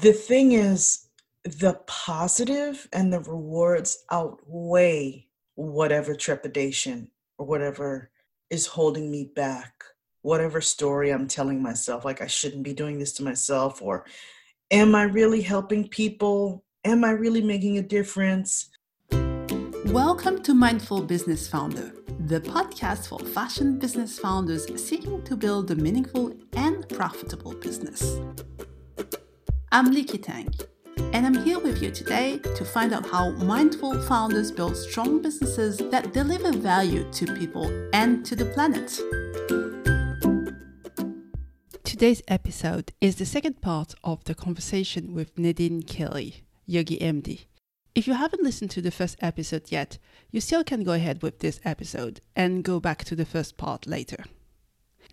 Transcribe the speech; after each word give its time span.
the 0.00 0.12
thing 0.12 0.52
is, 0.52 1.08
the 1.44 1.74
positive 1.86 2.88
and 2.94 3.12
the 3.12 3.20
rewards 3.20 4.04
outweigh 4.10 5.26
whatever 5.56 6.14
trepidation 6.14 7.10
or 7.36 7.44
whatever 7.44 8.10
is 8.48 8.66
holding 8.66 9.10
me 9.10 9.30
back, 9.36 9.84
whatever 10.22 10.62
story 10.62 11.10
I'm 11.10 11.28
telling 11.28 11.62
myself, 11.62 12.06
like 12.06 12.22
I 12.22 12.26
shouldn't 12.26 12.62
be 12.62 12.72
doing 12.72 12.98
this 12.98 13.12
to 13.14 13.22
myself, 13.22 13.82
or 13.82 14.06
am 14.70 14.94
I 14.94 15.02
really 15.02 15.42
helping 15.42 15.86
people? 15.86 16.64
Am 16.86 17.04
I 17.04 17.10
really 17.10 17.42
making 17.42 17.76
a 17.76 17.82
difference? 17.82 18.70
Welcome 19.86 20.42
to 20.44 20.54
Mindful 20.54 21.02
Business 21.02 21.46
Founder, 21.46 21.92
the 22.18 22.40
podcast 22.40 23.08
for 23.08 23.18
fashion 23.18 23.78
business 23.78 24.18
founders 24.18 24.66
seeking 24.82 25.22
to 25.24 25.36
build 25.36 25.70
a 25.70 25.76
meaningful 25.76 26.34
and 26.54 26.88
profitable 26.88 27.52
business. 27.56 28.18
I'm 29.74 29.90
Liki 29.90 30.22
Tang, 30.22 30.52
and 31.14 31.24
I'm 31.24 31.46
here 31.46 31.58
with 31.58 31.82
you 31.82 31.90
today 31.90 32.36
to 32.56 32.62
find 32.62 32.92
out 32.92 33.08
how 33.08 33.30
mindful 33.30 34.02
founders 34.02 34.52
build 34.52 34.76
strong 34.76 35.22
businesses 35.22 35.78
that 35.78 36.12
deliver 36.12 36.52
value 36.52 37.10
to 37.12 37.34
people 37.34 37.70
and 37.94 38.22
to 38.26 38.36
the 38.36 38.44
planet. 38.44 39.00
Today's 41.84 42.20
episode 42.28 42.92
is 43.00 43.16
the 43.16 43.24
second 43.24 43.62
part 43.62 43.94
of 44.04 44.22
the 44.24 44.34
conversation 44.34 45.14
with 45.14 45.38
Nadine 45.38 45.80
Kelly, 45.80 46.44
Yogi 46.66 46.98
MD. 46.98 47.46
If 47.94 48.06
you 48.06 48.12
haven't 48.12 48.42
listened 48.42 48.72
to 48.72 48.82
the 48.82 48.90
first 48.90 49.16
episode 49.22 49.72
yet, 49.72 49.96
you 50.30 50.42
still 50.42 50.64
can 50.64 50.84
go 50.84 50.92
ahead 50.92 51.22
with 51.22 51.38
this 51.38 51.60
episode 51.64 52.20
and 52.36 52.62
go 52.62 52.78
back 52.78 53.04
to 53.04 53.16
the 53.16 53.24
first 53.24 53.56
part 53.56 53.86
later. 53.86 54.22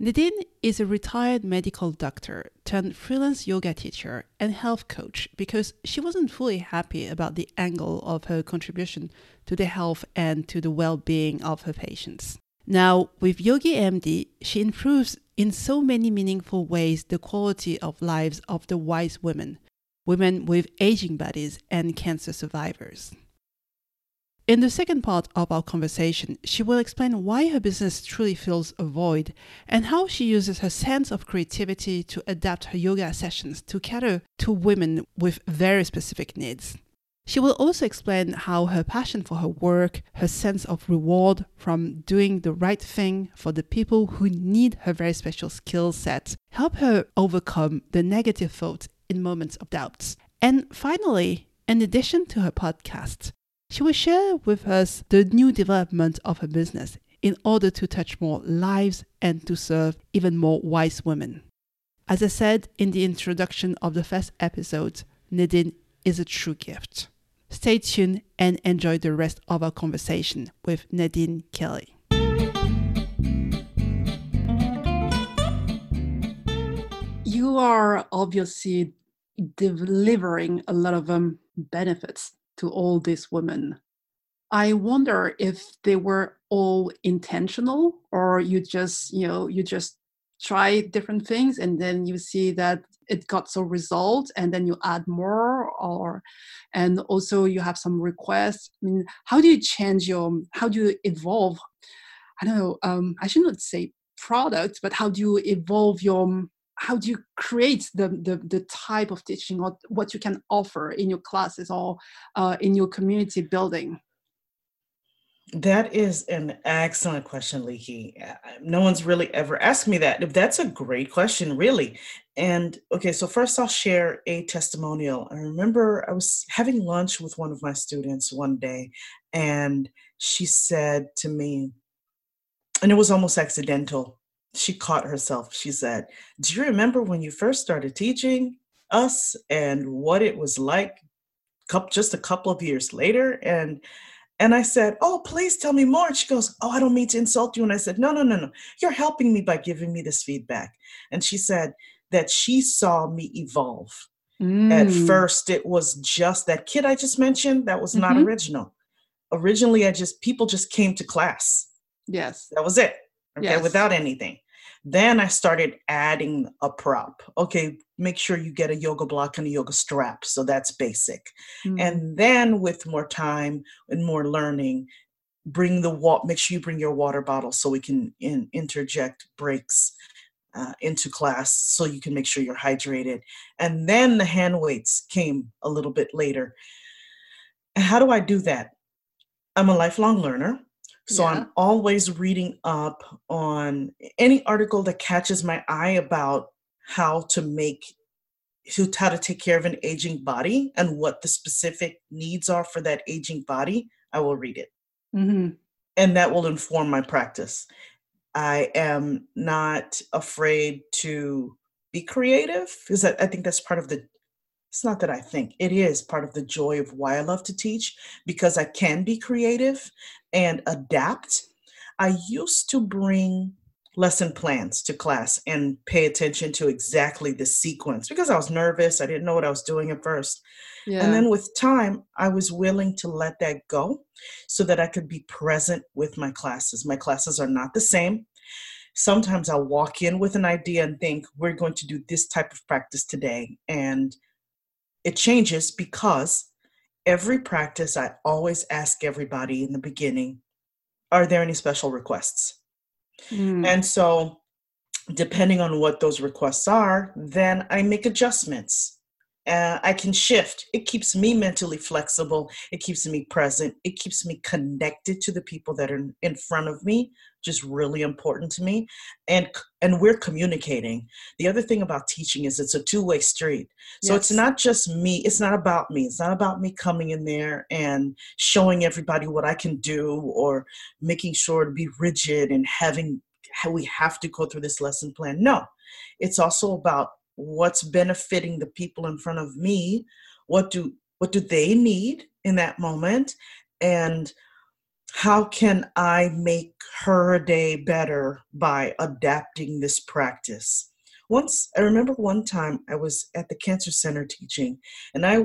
Nadine 0.01 0.31
is 0.63 0.79
a 0.79 0.85
retired 0.85 1.43
medical 1.43 1.91
doctor 1.91 2.51
turned 2.63 2.95
freelance 2.95 3.47
yoga 3.47 3.73
teacher 3.73 4.23
and 4.39 4.53
health 4.53 4.87
coach 4.87 5.27
because 5.35 5.73
she 5.83 5.99
wasn't 5.99 6.31
fully 6.31 6.59
happy 6.59 7.05
about 7.05 7.35
the 7.35 7.49
angle 7.57 8.01
of 8.03 8.23
her 8.25 8.41
contribution 8.41 9.11
to 9.45 9.57
the 9.57 9.65
health 9.65 10.05
and 10.15 10.47
to 10.47 10.61
the 10.61 10.71
well 10.71 10.95
being 10.95 11.43
of 11.43 11.63
her 11.63 11.73
patients. 11.73 12.37
Now, 12.65 13.09
with 13.19 13.41
Yogi 13.41 13.75
MD, 13.75 14.27
she 14.41 14.61
improves 14.61 15.17
in 15.35 15.51
so 15.51 15.81
many 15.81 16.09
meaningful 16.09 16.65
ways 16.65 17.03
the 17.03 17.19
quality 17.19 17.77
of 17.81 18.01
lives 18.01 18.39
of 18.47 18.67
the 18.67 18.77
wise 18.77 19.21
women, 19.21 19.59
women 20.05 20.45
with 20.45 20.67
aging 20.79 21.17
bodies, 21.17 21.59
and 21.69 21.93
cancer 21.93 22.31
survivors. 22.31 23.11
In 24.49 24.61
the 24.61 24.69
second 24.71 25.03
part 25.03 25.27
of 25.35 25.51
our 25.51 25.61
conversation, 25.61 26.39
she 26.43 26.63
will 26.63 26.79
explain 26.79 27.23
why 27.23 27.49
her 27.49 27.59
business 27.59 28.03
truly 28.03 28.33
fills 28.33 28.73
a 28.79 28.83
void 28.83 29.31
and 29.67 29.85
how 29.85 30.07
she 30.07 30.25
uses 30.25 30.57
her 30.57 30.71
sense 30.71 31.11
of 31.11 31.27
creativity 31.27 32.01
to 32.05 32.23
adapt 32.25 32.65
her 32.65 32.77
yoga 32.79 33.13
sessions 33.13 33.61
to 33.61 33.79
cater 33.79 34.23
to 34.39 34.51
women 34.51 35.05
with 35.15 35.37
very 35.45 35.83
specific 35.83 36.35
needs. 36.35 36.79
She 37.27 37.39
will 37.39 37.51
also 37.59 37.85
explain 37.85 38.33
how 38.33 38.65
her 38.65 38.83
passion 38.83 39.21
for 39.21 39.35
her 39.35 39.47
work, 39.47 40.01
her 40.13 40.27
sense 40.27 40.65
of 40.65 40.89
reward 40.89 41.45
from 41.55 42.01
doing 42.07 42.39
the 42.39 42.51
right 42.51 42.81
thing 42.81 43.29
for 43.35 43.51
the 43.51 43.61
people 43.61 44.07
who 44.07 44.31
need 44.31 44.79
her 44.81 44.93
very 44.93 45.13
special 45.13 45.51
skill 45.51 45.91
set, 45.91 46.35
help 46.53 46.77
her 46.77 47.05
overcome 47.15 47.83
the 47.91 48.01
negative 48.01 48.51
thoughts 48.51 48.89
in 49.09 49.21
moments 49.21 49.57
of 49.57 49.69
doubts. 49.69 50.17
And 50.41 50.75
finally, 50.75 51.49
in 51.67 51.83
addition 51.83 52.25
to 52.29 52.41
her 52.41 52.51
podcast, 52.51 53.31
she 53.69 53.83
will 53.83 53.93
share 53.93 54.35
with 54.45 54.67
us 54.67 55.03
the 55.09 55.23
new 55.25 55.51
development 55.51 56.19
of 56.25 56.39
her 56.39 56.47
business 56.47 56.97
in 57.21 57.35
order 57.45 57.69
to 57.69 57.85
touch 57.85 58.19
more 58.19 58.41
lives 58.43 59.03
and 59.21 59.45
to 59.45 59.55
serve 59.55 59.95
even 60.11 60.37
more 60.37 60.59
wise 60.63 61.05
women. 61.05 61.43
As 62.07 62.23
I 62.23 62.27
said 62.27 62.67
in 62.79 62.91
the 62.91 63.03
introduction 63.03 63.75
of 63.81 63.93
the 63.93 64.03
first 64.03 64.31
episode, 64.39 65.03
Nadine 65.29 65.73
is 66.03 66.19
a 66.19 66.25
true 66.25 66.55
gift. 66.55 67.09
Stay 67.49 67.77
tuned 67.77 68.21
and 68.39 68.59
enjoy 68.63 68.97
the 68.97 69.13
rest 69.13 69.39
of 69.47 69.61
our 69.61 69.71
conversation 69.71 70.51
with 70.65 70.87
Nadine 70.91 71.43
Kelly. 71.51 71.95
You 77.23 77.57
are 77.57 78.07
obviously 78.11 78.93
delivering 79.55 80.63
a 80.67 80.73
lot 80.73 80.95
of 80.95 81.11
um, 81.11 81.37
benefits 81.55 82.33
to 82.59 82.69
all 82.69 82.99
these 82.99 83.31
women. 83.31 83.79
I 84.51 84.73
wonder 84.73 85.35
if 85.39 85.63
they 85.83 85.95
were 85.95 86.37
all 86.49 86.91
intentional 87.03 87.99
or 88.11 88.39
you 88.39 88.61
just, 88.61 89.13
you 89.13 89.27
know, 89.27 89.47
you 89.47 89.63
just 89.63 89.97
try 90.41 90.81
different 90.81 91.27
things 91.27 91.59
and 91.59 91.79
then 91.79 92.05
you 92.05 92.17
see 92.17 92.51
that 92.51 92.81
it 93.09 93.27
got 93.27 93.49
some 93.49 93.67
result 93.67 94.31
and 94.35 94.53
then 94.53 94.65
you 94.65 94.77
add 94.83 95.05
more 95.07 95.69
or 95.79 96.21
and 96.73 96.99
also 97.01 97.45
you 97.45 97.59
have 97.59 97.77
some 97.77 98.01
requests. 98.01 98.71
I 98.81 98.85
mean, 98.85 99.05
how 99.25 99.41
do 99.41 99.47
you 99.47 99.59
change 99.59 100.07
your 100.07 100.41
how 100.51 100.69
do 100.69 100.79
you 100.79 100.95
evolve? 101.03 101.59
I 102.41 102.45
don't 102.45 102.57
know, 102.57 102.77
um, 102.83 103.15
I 103.21 103.27
should 103.27 103.43
not 103.43 103.59
say 103.59 103.91
product, 104.17 104.79
but 104.81 104.93
how 104.93 105.09
do 105.09 105.19
you 105.19 105.37
evolve 105.39 106.01
your 106.01 106.45
how 106.79 106.95
do 106.95 107.09
you 107.09 107.19
create 107.35 107.89
the, 107.93 108.07
the, 108.07 108.37
the 108.47 108.61
type 108.61 109.11
of 109.11 109.23
teaching 109.25 109.59
or 109.59 109.77
what 109.89 110.13
you 110.13 110.19
can 110.19 110.41
offer 110.49 110.91
in 110.91 111.09
your 111.09 111.19
classes 111.19 111.69
or 111.69 111.97
uh, 112.35 112.55
in 112.61 112.73
your 112.73 112.87
community 112.87 113.41
building? 113.41 113.99
That 115.51 115.93
is 115.93 116.23
an 116.25 116.57
excellent 116.63 117.25
question, 117.25 117.63
Liki. 117.63 118.13
No 118.61 118.81
one's 118.81 119.03
really 119.03 119.33
ever 119.33 119.61
asked 119.61 119.87
me 119.87 119.97
that. 119.97 120.33
That's 120.33 120.59
a 120.59 120.65
great 120.65 121.11
question, 121.11 121.57
really. 121.57 121.99
And 122.37 122.77
okay, 122.91 123.11
so 123.11 123.27
first 123.27 123.57
I'll 123.57 123.67
share 123.67 124.21
a 124.27 124.45
testimonial. 124.45 125.27
I 125.31 125.35
remember 125.35 126.07
I 126.07 126.13
was 126.13 126.45
having 126.49 126.85
lunch 126.85 127.19
with 127.19 127.37
one 127.37 127.51
of 127.51 127.63
my 127.63 127.73
students 127.73 128.31
one 128.31 128.57
day, 128.57 128.91
and 129.33 129.89
she 130.19 130.45
said 130.45 131.07
to 131.17 131.29
me, 131.29 131.71
and 132.81 132.91
it 132.91 132.95
was 132.95 133.11
almost 133.11 133.37
accidental 133.37 134.18
she 134.55 134.73
caught 134.73 135.05
herself. 135.05 135.53
She 135.53 135.71
said, 135.71 136.07
Do 136.39 136.53
you 136.53 136.63
remember 136.63 137.01
when 137.01 137.21
you 137.21 137.31
first 137.31 137.61
started 137.61 137.95
teaching 137.95 138.57
us 138.91 139.35
and 139.49 139.87
what 139.89 140.21
it 140.21 140.37
was 140.37 140.57
like 140.57 140.97
just 141.91 142.13
a 142.13 142.17
couple 142.17 142.51
of 142.51 142.61
years 142.61 142.93
later? 142.93 143.33
And 143.43 143.83
and 144.39 144.55
I 144.55 144.61
said, 144.61 144.97
Oh, 145.01 145.21
please 145.25 145.57
tell 145.57 145.73
me 145.73 145.85
more. 145.85 146.07
And 146.07 146.17
she 146.17 146.27
goes, 146.27 146.55
Oh, 146.61 146.71
I 146.71 146.79
don't 146.79 146.93
mean 146.93 147.07
to 147.09 147.17
insult 147.17 147.57
you. 147.57 147.63
And 147.63 147.73
I 147.73 147.77
said, 147.77 147.99
No, 147.99 148.11
no, 148.11 148.23
no, 148.23 148.37
no. 148.37 148.51
You're 148.81 148.91
helping 148.91 149.33
me 149.33 149.41
by 149.41 149.57
giving 149.57 149.93
me 149.93 150.01
this 150.01 150.23
feedback. 150.23 150.73
And 151.11 151.23
she 151.23 151.37
said 151.37 151.73
that 152.11 152.29
she 152.29 152.61
saw 152.61 153.07
me 153.07 153.31
evolve. 153.35 153.91
Mm. 154.41 154.71
At 154.71 154.89
first, 155.05 155.49
it 155.49 155.65
was 155.65 155.95
just 155.95 156.47
that 156.47 156.65
kid 156.65 156.85
I 156.85 156.95
just 156.95 157.19
mentioned, 157.19 157.67
that 157.67 157.81
was 157.81 157.93
not 157.93 158.13
mm-hmm. 158.13 158.25
original. 158.25 158.73
Originally, 159.33 159.85
I 159.85 159.91
just, 159.91 160.21
people 160.21 160.45
just 160.45 160.71
came 160.71 160.95
to 160.95 161.03
class. 161.03 161.67
Yes. 162.07 162.47
That 162.55 162.63
was 162.63 162.77
it 162.77 162.95
okay, 163.39 163.55
yes. 163.55 163.63
without 163.63 163.91
anything. 163.91 164.37
Then 164.85 165.19
I 165.19 165.27
started 165.27 165.75
adding 165.87 166.47
a 166.61 166.69
prop. 166.69 167.21
Okay, 167.37 167.77
make 167.97 168.17
sure 168.17 168.37
you 168.37 168.53
get 168.53 168.69
a 168.69 168.75
yoga 168.75 169.05
block 169.05 169.37
and 169.37 169.45
a 169.45 169.49
yoga 169.49 169.73
strap. 169.73 170.23
So 170.23 170.43
that's 170.43 170.71
basic. 170.71 171.25
Mm-hmm. 171.65 171.79
And 171.79 172.17
then 172.17 172.61
with 172.61 172.85
more 172.85 173.05
time 173.07 173.63
and 173.89 174.05
more 174.05 174.27
learning, 174.27 174.87
bring 175.45 175.81
the 175.81 175.89
water, 175.89 176.25
make 176.25 176.37
sure 176.37 176.55
you 176.55 176.61
bring 176.61 176.79
your 176.79 176.93
water 176.93 177.21
bottle 177.21 177.51
so 177.51 177.69
we 177.69 177.79
can 177.81 178.13
in, 178.19 178.47
interject 178.53 179.27
breaks 179.37 179.93
uh, 180.55 180.73
into 180.81 181.09
class 181.09 181.53
so 181.53 181.85
you 181.85 181.99
can 181.99 182.13
make 182.13 182.25
sure 182.25 182.43
you're 182.43 182.55
hydrated. 182.55 183.21
And 183.59 183.87
then 183.87 184.17
the 184.17 184.25
hand 184.25 184.59
weights 184.61 185.05
came 185.09 185.51
a 185.61 185.69
little 185.69 185.91
bit 185.91 186.09
later. 186.13 186.55
How 187.75 187.99
do 187.99 188.11
I 188.11 188.19
do 188.19 188.39
that? 188.39 188.71
I'm 189.55 189.69
a 189.69 189.75
lifelong 189.75 190.19
learner. 190.19 190.59
So 191.09 191.23
yeah. 191.23 191.31
I'm 191.31 191.49
always 191.57 192.19
reading 192.19 192.59
up 192.63 193.19
on 193.29 193.93
any 194.19 194.45
article 194.45 194.83
that 194.83 194.99
catches 194.99 195.43
my 195.43 195.63
eye 195.67 195.91
about 195.91 196.49
how 196.87 197.21
to 197.29 197.41
make 197.41 197.83
how 198.95 199.09
to 199.09 199.17
take 199.17 199.41
care 199.41 199.57
of 199.57 199.65
an 199.65 199.77
aging 199.81 200.23
body 200.23 200.71
and 200.75 200.97
what 200.97 201.23
the 201.23 201.27
specific 201.27 202.01
needs 202.11 202.49
are 202.49 202.63
for 202.63 202.81
that 202.81 203.01
aging 203.07 203.41
body. 203.47 203.89
I 204.13 204.19
will 204.19 204.35
read 204.35 204.59
it. 204.59 204.71
Mm-hmm. 205.15 205.55
And 205.97 206.15
that 206.15 206.31
will 206.31 206.45
inform 206.45 206.87
my 206.87 207.01
practice. 207.01 207.65
I 208.35 208.69
am 208.75 209.27
not 209.35 209.99
afraid 210.13 210.81
to 210.97 211.57
be 211.91 212.03
creative 212.03 212.69
because 212.85 213.03
I, 213.03 213.15
I 213.19 213.25
think 213.25 213.43
that's 213.43 213.59
part 213.59 213.79
of 213.79 213.87
the 213.87 214.05
it's 214.69 214.85
not 214.85 214.99
that 214.99 215.09
I 215.09 215.19
think 215.19 215.55
it 215.59 215.71
is 215.71 216.01
part 216.01 216.23
of 216.23 216.33
the 216.33 216.43
joy 216.43 216.79
of 216.79 216.93
why 216.93 217.17
I 217.17 217.21
love 217.21 217.43
to 217.43 217.55
teach 217.55 217.97
because 218.25 218.57
I 218.57 218.65
can 218.65 219.03
be 219.03 219.17
creative 219.17 219.91
and 220.31 220.61
adapt. 220.67 221.43
I 221.97 222.15
used 222.29 222.69
to 222.69 222.79
bring 222.79 223.53
lesson 223.97 224.31
plans 224.31 224.81
to 224.83 224.93
class 224.93 225.41
and 225.45 225.77
pay 225.85 226.05
attention 226.05 226.53
to 226.53 226.67
exactly 226.67 227.33
the 227.33 227.45
sequence 227.45 228.07
because 228.07 228.29
I 228.29 228.37
was 228.37 228.49
nervous. 228.49 229.01
I 229.01 229.07
didn't 229.07 229.25
know 229.25 229.33
what 229.33 229.43
I 229.43 229.49
was 229.49 229.63
doing 229.63 229.91
at 229.91 230.03
first. 230.03 230.41
Yeah. 230.85 231.03
And 231.03 231.13
then 231.13 231.29
with 231.29 231.49
time, 231.57 232.03
I 232.17 232.29
was 232.29 232.51
willing 232.51 232.95
to 232.97 233.07
let 233.07 233.39
that 233.39 233.67
go 233.67 234.03
so 234.47 234.63
that 234.63 234.79
I 234.79 234.87
could 234.87 235.07
be 235.07 235.25
present 235.27 235.83
with 235.95 236.17
my 236.17 236.31
classes. 236.31 236.85
My 236.85 236.95
classes 236.95 237.39
are 237.39 237.47
not 237.47 237.73
the 237.73 237.81
same. 237.81 238.25
Sometimes 238.95 239.49
I'll 239.49 239.65
walk 239.65 240.01
in 240.01 240.19
with 240.19 240.35
an 240.35 240.45
idea 240.45 240.83
and 240.83 240.99
think, 240.99 241.25
we're 241.37 241.53
going 241.53 241.73
to 241.75 241.87
do 241.87 242.01
this 242.07 242.27
type 242.27 242.51
of 242.51 242.65
practice 242.67 243.05
today. 243.05 243.57
And 243.67 244.15
it 245.03 245.15
changes 245.15 245.71
because 245.71 246.49
every 247.05 247.39
practice 247.39 247.97
I 247.97 248.11
always 248.23 248.65
ask 248.69 249.03
everybody 249.03 249.63
in 249.63 249.73
the 249.73 249.79
beginning, 249.79 250.41
are 251.11 251.25
there 251.25 251.41
any 251.41 251.53
special 251.53 251.91
requests? 251.91 252.59
Mm. 253.31 253.65
And 253.65 253.85
so 253.85 254.41
depending 255.13 255.59
on 255.59 255.79
what 255.79 255.99
those 255.99 256.21
requests 256.21 256.67
are, 256.67 257.13
then 257.15 257.65
I 257.69 257.81
make 257.81 258.05
adjustments 258.05 258.98
uh, 259.49 259.79
I 259.83 259.93
can 259.93 260.13
shift. 260.13 260.65
It 260.73 260.85
keeps 260.85 261.15
me 261.15 261.33
mentally 261.33 261.77
flexible. 261.77 262.49
It 262.71 262.81
keeps 262.81 263.07
me 263.07 263.25
present. 263.29 263.75
It 263.83 263.97
keeps 263.97 264.25
me 264.25 264.39
connected 264.43 265.21
to 265.21 265.31
the 265.31 265.41
people 265.41 265.73
that 265.75 265.91
are 265.91 266.09
in 266.21 266.35
front 266.35 266.67
of 266.67 266.83
me, 266.85 267.11
just 267.43 267.63
really 267.63 268.01
important 268.03 268.51
to 268.53 268.63
me. 268.63 268.87
And 269.27 269.49
and 269.81 269.99
we're 269.99 270.17
communicating. 270.17 271.07
The 271.39 271.47
other 271.47 271.61
thing 271.61 271.81
about 271.81 272.07
teaching 272.07 272.45
is 272.45 272.59
it's 272.59 272.75
a 272.75 272.83
two-way 272.83 273.19
street. 273.19 273.67
So 274.03 274.13
yes. 274.13 274.21
it's 274.21 274.31
not 274.31 274.57
just 274.57 274.89
me. 274.89 275.17
It's 275.25 275.39
not 275.39 275.53
about 275.53 275.89
me. 275.89 276.03
It's 276.03 276.19
not 276.19 276.33
about 276.33 276.61
me 276.61 276.71
coming 276.71 277.09
in 277.09 277.25
there 277.25 277.65
and 277.71 278.15
showing 278.37 278.85
everybody 278.85 279.27
what 279.27 279.45
I 279.45 279.55
can 279.55 279.77
do 279.77 280.21
or 280.35 280.65
making 281.01 281.33
sure 281.33 281.65
to 281.65 281.71
be 281.71 281.87
rigid 281.99 282.51
and 282.51 282.65
having 282.67 283.21
how 283.53 283.71
we 283.71 283.85
have 283.85 284.19
to 284.19 284.27
go 284.27 284.45
through 284.45 284.61
this 284.61 284.79
lesson 284.79 285.11
plan. 285.11 285.41
No, 285.41 285.65
it's 286.19 286.39
also 286.39 286.73
about 286.73 287.09
what's 287.39 287.83
benefiting 287.83 288.59
the 288.59 288.67
people 288.67 289.07
in 289.07 289.17
front 289.17 289.39
of 289.39 289.55
me 289.55 290.05
what 290.47 290.69
do 290.69 290.93
what 291.19 291.31
do 291.31 291.39
they 291.39 291.73
need 291.73 292.25
in 292.43 292.55
that 292.55 292.79
moment 292.79 293.33
and 293.81 294.33
how 295.13 295.45
can 295.45 295.89
i 295.95 296.29
make 296.35 296.73
her 297.03 297.39
day 297.39 297.77
better 297.77 298.41
by 298.53 298.93
adapting 298.99 299.79
this 299.79 300.01
practice 300.01 300.91
once 301.29 301.69
i 301.77 301.81
remember 301.81 302.13
one 302.13 302.43
time 302.43 302.79
i 302.89 302.95
was 302.95 303.29
at 303.35 303.47
the 303.47 303.55
cancer 303.55 303.91
center 303.91 304.25
teaching 304.25 304.77
and 305.13 305.25
i 305.25 305.43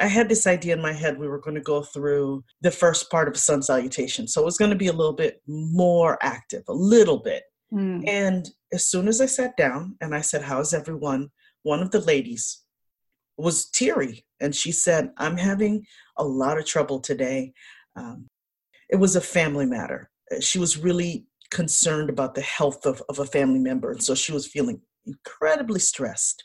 I 0.00 0.06
had 0.06 0.28
this 0.28 0.46
idea 0.46 0.74
in 0.74 0.82
my 0.82 0.92
head 0.92 1.18
we 1.18 1.28
were 1.28 1.40
going 1.40 1.54
to 1.54 1.60
go 1.60 1.82
through 1.82 2.42
the 2.62 2.70
first 2.70 3.10
part 3.10 3.28
of 3.28 3.36
sun 3.36 3.62
salutation. 3.62 4.26
So 4.26 4.40
it 4.42 4.44
was 4.44 4.58
going 4.58 4.72
to 4.72 4.76
be 4.76 4.88
a 4.88 4.92
little 4.92 5.12
bit 5.12 5.40
more 5.46 6.18
active, 6.20 6.64
a 6.68 6.74
little 6.74 7.18
bit. 7.18 7.44
Mm. 7.74 8.08
And 8.08 8.48
as 8.72 8.86
soon 8.86 9.08
as 9.08 9.20
I 9.20 9.26
sat 9.26 9.56
down 9.56 9.96
and 10.00 10.14
I 10.14 10.20
said, 10.20 10.42
How's 10.42 10.72
everyone? 10.72 11.30
One 11.62 11.80
of 11.80 11.90
the 11.90 12.00
ladies 12.00 12.60
was 13.36 13.68
teary 13.70 14.24
and 14.40 14.54
she 14.54 14.70
said, 14.70 15.10
I'm 15.16 15.36
having 15.36 15.84
a 16.16 16.24
lot 16.24 16.58
of 16.58 16.66
trouble 16.66 17.00
today. 17.00 17.52
Um, 17.96 18.28
it 18.88 18.96
was 18.96 19.16
a 19.16 19.20
family 19.20 19.66
matter. 19.66 20.10
Uh, 20.30 20.40
she 20.40 20.58
was 20.58 20.78
really 20.78 21.26
concerned 21.50 22.10
about 22.10 22.34
the 22.34 22.42
health 22.42 22.86
of, 22.86 23.02
of 23.08 23.18
a 23.18 23.26
family 23.26 23.58
member. 23.58 23.90
And 23.90 24.02
so 24.02 24.14
she 24.14 24.32
was 24.32 24.46
feeling 24.46 24.80
incredibly 25.06 25.80
stressed. 25.80 26.44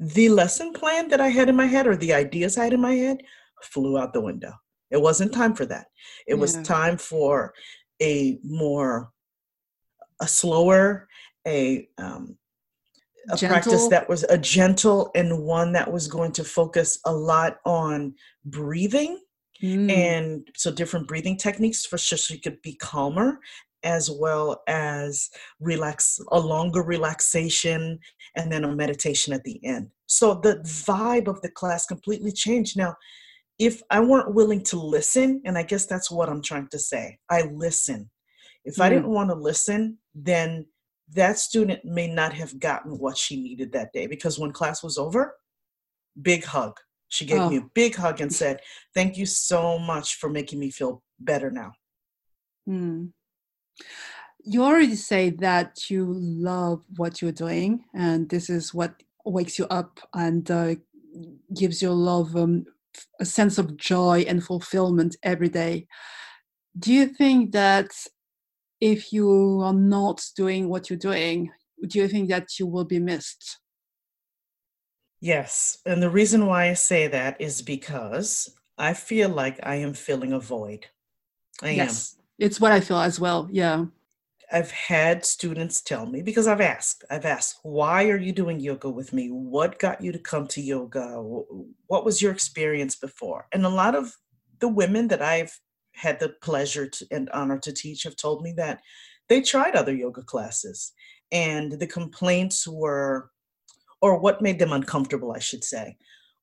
The 0.00 0.28
lesson 0.28 0.72
plan 0.72 1.08
that 1.08 1.20
I 1.20 1.28
had 1.28 1.48
in 1.48 1.56
my 1.56 1.66
head 1.66 1.86
or 1.86 1.96
the 1.96 2.12
ideas 2.12 2.58
I 2.58 2.64
had 2.64 2.72
in 2.72 2.80
my 2.80 2.94
head 2.94 3.18
flew 3.62 3.98
out 3.98 4.12
the 4.12 4.20
window. 4.20 4.52
It 4.90 5.00
wasn't 5.00 5.32
time 5.32 5.54
for 5.54 5.66
that. 5.66 5.86
It 6.26 6.34
yeah. 6.34 6.40
was 6.40 6.60
time 6.62 6.96
for 6.96 7.52
a 8.02 8.38
more 8.42 9.10
a 10.20 10.28
slower, 10.28 11.08
a 11.46 11.88
um, 11.98 12.36
a 13.30 13.36
gentle. 13.36 13.48
practice 13.48 13.88
that 13.88 14.08
was 14.08 14.24
a 14.24 14.38
gentle 14.38 15.10
and 15.14 15.44
one 15.44 15.72
that 15.72 15.90
was 15.90 16.08
going 16.08 16.32
to 16.32 16.44
focus 16.44 16.98
a 17.06 17.12
lot 17.12 17.56
on 17.64 18.14
breathing 18.44 19.18
mm. 19.62 19.90
and 19.90 20.46
so 20.54 20.70
different 20.70 21.08
breathing 21.08 21.36
techniques 21.36 21.86
for 21.86 21.96
sure 21.96 22.18
so 22.18 22.34
she 22.34 22.38
could 22.40 22.60
be 22.62 22.74
calmer 22.74 23.38
as 23.82 24.10
well 24.10 24.62
as 24.66 25.30
relax 25.60 26.18
a 26.32 26.38
longer 26.38 26.82
relaxation 26.82 27.98
and 28.36 28.52
then 28.52 28.64
a 28.64 28.76
meditation 28.76 29.32
at 29.32 29.44
the 29.44 29.58
end 29.64 29.88
so 30.06 30.34
the 30.34 30.56
vibe 30.86 31.28
of 31.28 31.40
the 31.40 31.50
class 31.50 31.86
completely 31.86 32.32
changed 32.32 32.76
now 32.76 32.94
if 33.58 33.82
i 33.90 34.00
weren't 34.00 34.34
willing 34.34 34.62
to 34.62 34.78
listen 34.78 35.40
and 35.46 35.56
i 35.56 35.62
guess 35.62 35.86
that's 35.86 36.10
what 36.10 36.28
i'm 36.28 36.42
trying 36.42 36.68
to 36.68 36.78
say 36.78 37.18
i 37.30 37.42
listen 37.52 38.10
if 38.64 38.76
mm. 38.76 38.84
I 38.84 38.88
didn't 38.88 39.08
want 39.08 39.30
to 39.30 39.36
listen, 39.36 39.98
then 40.14 40.66
that 41.12 41.38
student 41.38 41.84
may 41.84 42.08
not 42.08 42.32
have 42.32 42.58
gotten 42.58 42.98
what 42.98 43.16
she 43.16 43.40
needed 43.40 43.72
that 43.72 43.92
day 43.92 44.06
because 44.06 44.38
when 44.38 44.52
class 44.52 44.82
was 44.82 44.98
over, 44.98 45.34
big 46.20 46.44
hug. 46.44 46.78
She 47.08 47.26
gave 47.26 47.40
oh. 47.40 47.50
me 47.50 47.58
a 47.58 47.68
big 47.74 47.94
hug 47.94 48.20
and 48.20 48.32
said, 48.32 48.60
Thank 48.94 49.16
you 49.16 49.26
so 49.26 49.78
much 49.78 50.16
for 50.16 50.28
making 50.28 50.58
me 50.58 50.70
feel 50.70 51.02
better 51.20 51.50
now. 51.50 51.72
Mm. 52.68 53.12
You 54.44 54.64
already 54.64 54.96
say 54.96 55.30
that 55.30 55.90
you 55.90 56.12
love 56.12 56.82
what 56.96 57.22
you're 57.22 57.32
doing, 57.32 57.84
and 57.94 58.28
this 58.28 58.50
is 58.50 58.74
what 58.74 58.94
wakes 59.24 59.58
you 59.58 59.66
up 59.66 60.00
and 60.12 60.50
uh, 60.50 60.74
gives 61.56 61.82
you 61.82 61.92
of 61.92 62.36
um, 62.36 62.66
a 63.20 63.24
sense 63.24 63.58
of 63.58 63.76
joy 63.76 64.24
and 64.26 64.44
fulfillment 64.44 65.16
every 65.22 65.48
day. 65.48 65.86
Do 66.78 66.92
you 66.92 67.06
think 67.06 67.52
that 67.52 67.90
if 68.84 69.14
you 69.14 69.62
are 69.62 69.72
not 69.72 70.22
doing 70.36 70.68
what 70.68 70.90
you're 70.90 70.98
doing, 70.98 71.50
do 71.86 71.98
you 71.98 72.06
think 72.06 72.28
that 72.28 72.58
you 72.58 72.66
will 72.66 72.84
be 72.84 72.98
missed? 72.98 73.58
Yes. 75.22 75.78
And 75.86 76.02
the 76.02 76.10
reason 76.10 76.44
why 76.44 76.68
I 76.68 76.74
say 76.74 77.06
that 77.06 77.40
is 77.40 77.62
because 77.62 78.54
I 78.76 78.92
feel 78.92 79.30
like 79.30 79.58
I 79.62 79.76
am 79.76 79.94
filling 79.94 80.34
a 80.34 80.38
void. 80.38 80.84
I 81.62 81.70
yes. 81.70 82.16
am. 82.18 82.24
It's 82.38 82.60
what 82.60 82.72
I 82.72 82.80
feel 82.80 82.98
as 82.98 83.18
well. 83.18 83.48
Yeah. 83.50 83.86
I've 84.52 84.70
had 84.70 85.24
students 85.24 85.80
tell 85.80 86.04
me 86.04 86.20
because 86.20 86.46
I've 86.46 86.60
asked, 86.60 87.04
I've 87.10 87.24
asked, 87.24 87.60
why 87.62 88.10
are 88.10 88.18
you 88.18 88.32
doing 88.32 88.60
yoga 88.60 88.90
with 88.90 89.14
me? 89.14 89.28
What 89.28 89.78
got 89.78 90.02
you 90.02 90.12
to 90.12 90.18
come 90.18 90.46
to 90.48 90.60
yoga? 90.60 91.22
What 91.86 92.04
was 92.04 92.20
your 92.20 92.32
experience 92.32 92.96
before? 92.96 93.46
And 93.50 93.64
a 93.64 93.70
lot 93.70 93.94
of 93.94 94.14
the 94.58 94.68
women 94.68 95.08
that 95.08 95.22
I've 95.22 95.58
had 95.94 96.18
the 96.20 96.30
pleasure 96.42 96.88
to, 96.88 97.06
and 97.10 97.30
honor 97.30 97.58
to 97.58 97.72
teach 97.72 98.02
have 98.02 98.16
told 98.16 98.42
me 98.42 98.52
that 98.56 98.80
they 99.28 99.40
tried 99.40 99.74
other 99.74 99.94
yoga 99.94 100.22
classes 100.22 100.92
and 101.32 101.72
the 101.72 101.86
complaints 101.86 102.66
were 102.66 103.30
or 104.00 104.18
what 104.18 104.42
made 104.42 104.58
them 104.58 104.72
uncomfortable 104.72 105.32
i 105.32 105.38
should 105.38 105.64
say 105.64 105.96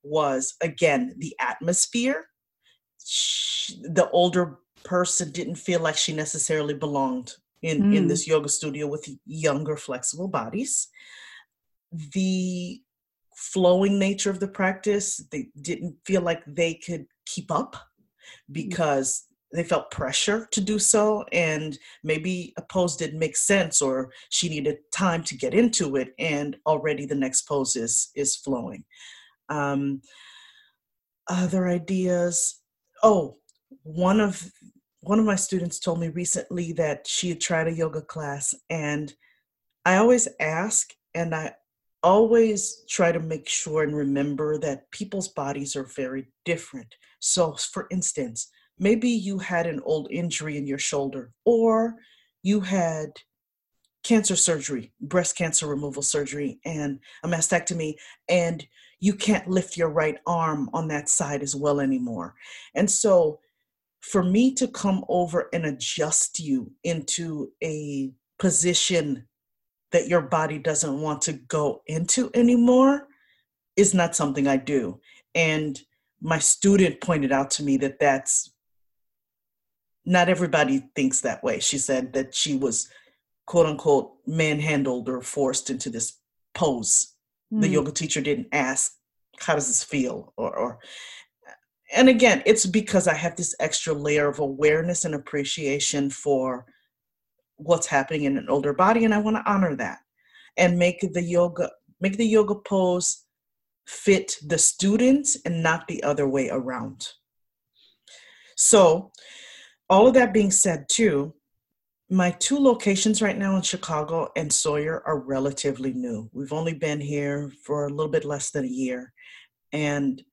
was 0.03 0.55
again 0.61 1.13
the 1.17 1.35
atmosphere 1.39 2.25
she, 3.03 3.81
the 3.83 4.09
older 4.11 4.59
person 4.83 5.31
didn't 5.31 5.55
feel 5.55 5.79
like 5.79 5.97
she 5.97 6.13
necessarily 6.13 6.73
belonged 6.73 7.33
in 7.61 7.81
mm. 7.83 7.95
in 7.95 8.07
this 8.07 8.27
yoga 8.27 8.49
studio 8.49 8.87
with 8.87 9.07
younger 9.25 9.77
flexible 9.77 10.27
bodies 10.27 10.87
the 12.13 12.81
flowing 13.35 13.99
nature 13.99 14.29
of 14.29 14.39
the 14.39 14.47
practice 14.47 15.17
they 15.31 15.49
didn't 15.61 15.95
feel 16.05 16.21
like 16.21 16.41
they 16.47 16.73
could 16.73 17.05
keep 17.25 17.51
up 17.51 17.75
mm. 17.75 18.53
because 18.53 19.27
they 19.53 19.63
felt 19.63 19.91
pressure 19.91 20.47
to 20.51 20.61
do 20.61 20.79
so 20.79 21.23
and 21.31 21.77
maybe 22.03 22.53
a 22.57 22.61
pose 22.61 22.95
didn't 22.95 23.19
make 23.19 23.35
sense 23.35 23.81
or 23.81 24.11
she 24.29 24.49
needed 24.49 24.77
time 24.91 25.23
to 25.23 25.35
get 25.37 25.53
into 25.53 25.95
it 25.95 26.13
and 26.19 26.57
already 26.65 27.05
the 27.05 27.15
next 27.15 27.43
pose 27.43 27.75
is 27.75 28.11
is 28.15 28.35
flowing. 28.35 28.83
Um, 29.49 30.01
other 31.27 31.67
ideas? 31.67 32.61
Oh 33.03 33.37
one 33.83 34.19
of 34.19 34.51
one 35.01 35.19
of 35.19 35.25
my 35.25 35.35
students 35.35 35.79
told 35.79 35.99
me 35.99 36.09
recently 36.09 36.73
that 36.73 37.07
she 37.07 37.29
had 37.29 37.41
tried 37.41 37.67
a 37.67 37.73
yoga 37.73 38.01
class 38.01 38.53
and 38.69 39.13
i 39.85 39.95
always 39.95 40.27
ask 40.39 40.93
and 41.15 41.33
i 41.33 41.51
always 42.03 42.83
try 42.89 43.11
to 43.11 43.19
make 43.19 43.47
sure 43.47 43.83
and 43.83 43.95
remember 43.95 44.57
that 44.57 44.89
people's 44.91 45.27
bodies 45.27 45.75
are 45.75 45.83
very 45.83 46.27
different. 46.45 46.95
So 47.19 47.53
for 47.53 47.87
instance 47.91 48.49
maybe 48.81 49.09
you 49.09 49.37
had 49.37 49.67
an 49.67 49.79
old 49.85 50.11
injury 50.11 50.57
in 50.57 50.67
your 50.67 50.79
shoulder 50.79 51.31
or 51.45 51.95
you 52.41 52.59
had 52.59 53.11
cancer 54.03 54.35
surgery, 54.35 54.91
breast 54.99 55.37
cancer 55.37 55.67
removal 55.67 56.01
surgery, 56.01 56.59
and 56.65 56.99
a 57.23 57.27
mastectomy, 57.27 57.93
and 58.27 58.65
you 58.99 59.13
can't 59.13 59.47
lift 59.47 59.77
your 59.77 59.89
right 59.89 60.17
arm 60.25 60.67
on 60.73 60.87
that 60.87 61.07
side 61.07 61.43
as 61.43 61.55
well 61.55 61.79
anymore. 61.79 62.33
And 62.75 62.89
so, 62.89 63.39
for 63.99 64.23
me 64.23 64.51
to 64.55 64.67
come 64.67 65.05
over 65.07 65.47
and 65.53 65.65
adjust 65.67 66.39
you 66.39 66.71
into 66.83 67.51
a 67.63 68.11
position 68.39 69.27
that 69.91 70.07
your 70.07 70.21
body 70.21 70.57
doesn't 70.57 70.99
want 70.99 71.21
to 71.21 71.33
go 71.33 71.83
into 71.85 72.31
anymore 72.33 73.07
is 73.75 73.93
not 73.93 74.15
something 74.15 74.47
I 74.47 74.57
do. 74.57 74.99
And 75.35 75.79
my 76.19 76.39
student 76.39 76.99
pointed 77.01 77.31
out 77.31 77.51
to 77.51 77.63
me 77.63 77.77
that 77.77 77.99
that's 77.99 78.51
not 80.05 80.29
everybody 80.29 80.83
thinks 80.95 81.21
that 81.21 81.43
way. 81.43 81.59
She 81.59 81.77
said 81.77 82.13
that 82.13 82.33
she 82.33 82.55
was 82.55 82.89
quote 83.45 83.65
unquote 83.65 84.13
manhandled 84.25 85.09
or 85.09 85.21
forced 85.21 85.69
into 85.69 85.89
this 85.89 86.17
pose. 86.53 87.15
Mm. 87.53 87.61
The 87.61 87.67
hmm. 87.67 87.73
yoga 87.73 87.91
teacher 87.91 88.21
didn't 88.21 88.47
ask, 88.51 88.93
how 89.39 89.55
does 89.55 89.67
this 89.67 89.83
feel? 89.83 90.33
Or, 90.37 90.55
or 90.55 90.79
and 91.93 92.07
again, 92.07 92.41
it's 92.45 92.65
because 92.65 93.07
I 93.07 93.13
have 93.13 93.35
this 93.35 93.55
extra 93.59 93.93
layer 93.93 94.29
of 94.29 94.39
awareness 94.39 95.03
and 95.03 95.13
appreciation 95.13 96.09
for 96.09 96.65
what's 97.57 97.87
happening 97.87 98.23
in 98.23 98.37
an 98.37 98.49
older 98.49 98.73
body, 98.73 99.05
and 99.05 99.13
I 99.13 99.17
want 99.19 99.35
to 99.37 99.51
honor 99.51 99.75
that 99.75 99.99
and 100.57 100.79
make 100.79 101.01
the 101.13 101.21
yoga 101.21 101.69
make 101.99 102.17
the 102.17 102.25
yoga 102.25 102.55
pose 102.55 103.25
fit 103.85 104.37
the 104.45 104.57
students 104.57 105.37
and 105.45 105.61
not 105.61 105.87
the 105.87 106.01
other 106.03 106.27
way 106.27 106.49
around. 106.49 107.09
So, 108.55 109.11
all 109.91 110.07
of 110.07 110.13
that 110.13 110.33
being 110.33 110.51
said, 110.51 110.87
too, 110.87 111.33
my 112.09 112.31
two 112.31 112.57
locations 112.57 113.21
right 113.21 113.37
now 113.37 113.57
in 113.57 113.61
Chicago 113.61 114.29
and 114.37 114.51
Sawyer 114.51 115.03
are 115.05 115.19
relatively 115.19 115.93
new. 115.93 116.29
We've 116.33 116.53
only 116.53 116.73
been 116.73 117.01
here 117.01 117.51
for 117.63 117.85
a 117.85 117.89
little 117.89 118.11
bit 118.11 118.23
less 118.23 118.51
than 118.51 118.63
a 118.63 118.69
year. 118.69 119.11
And 119.73 120.23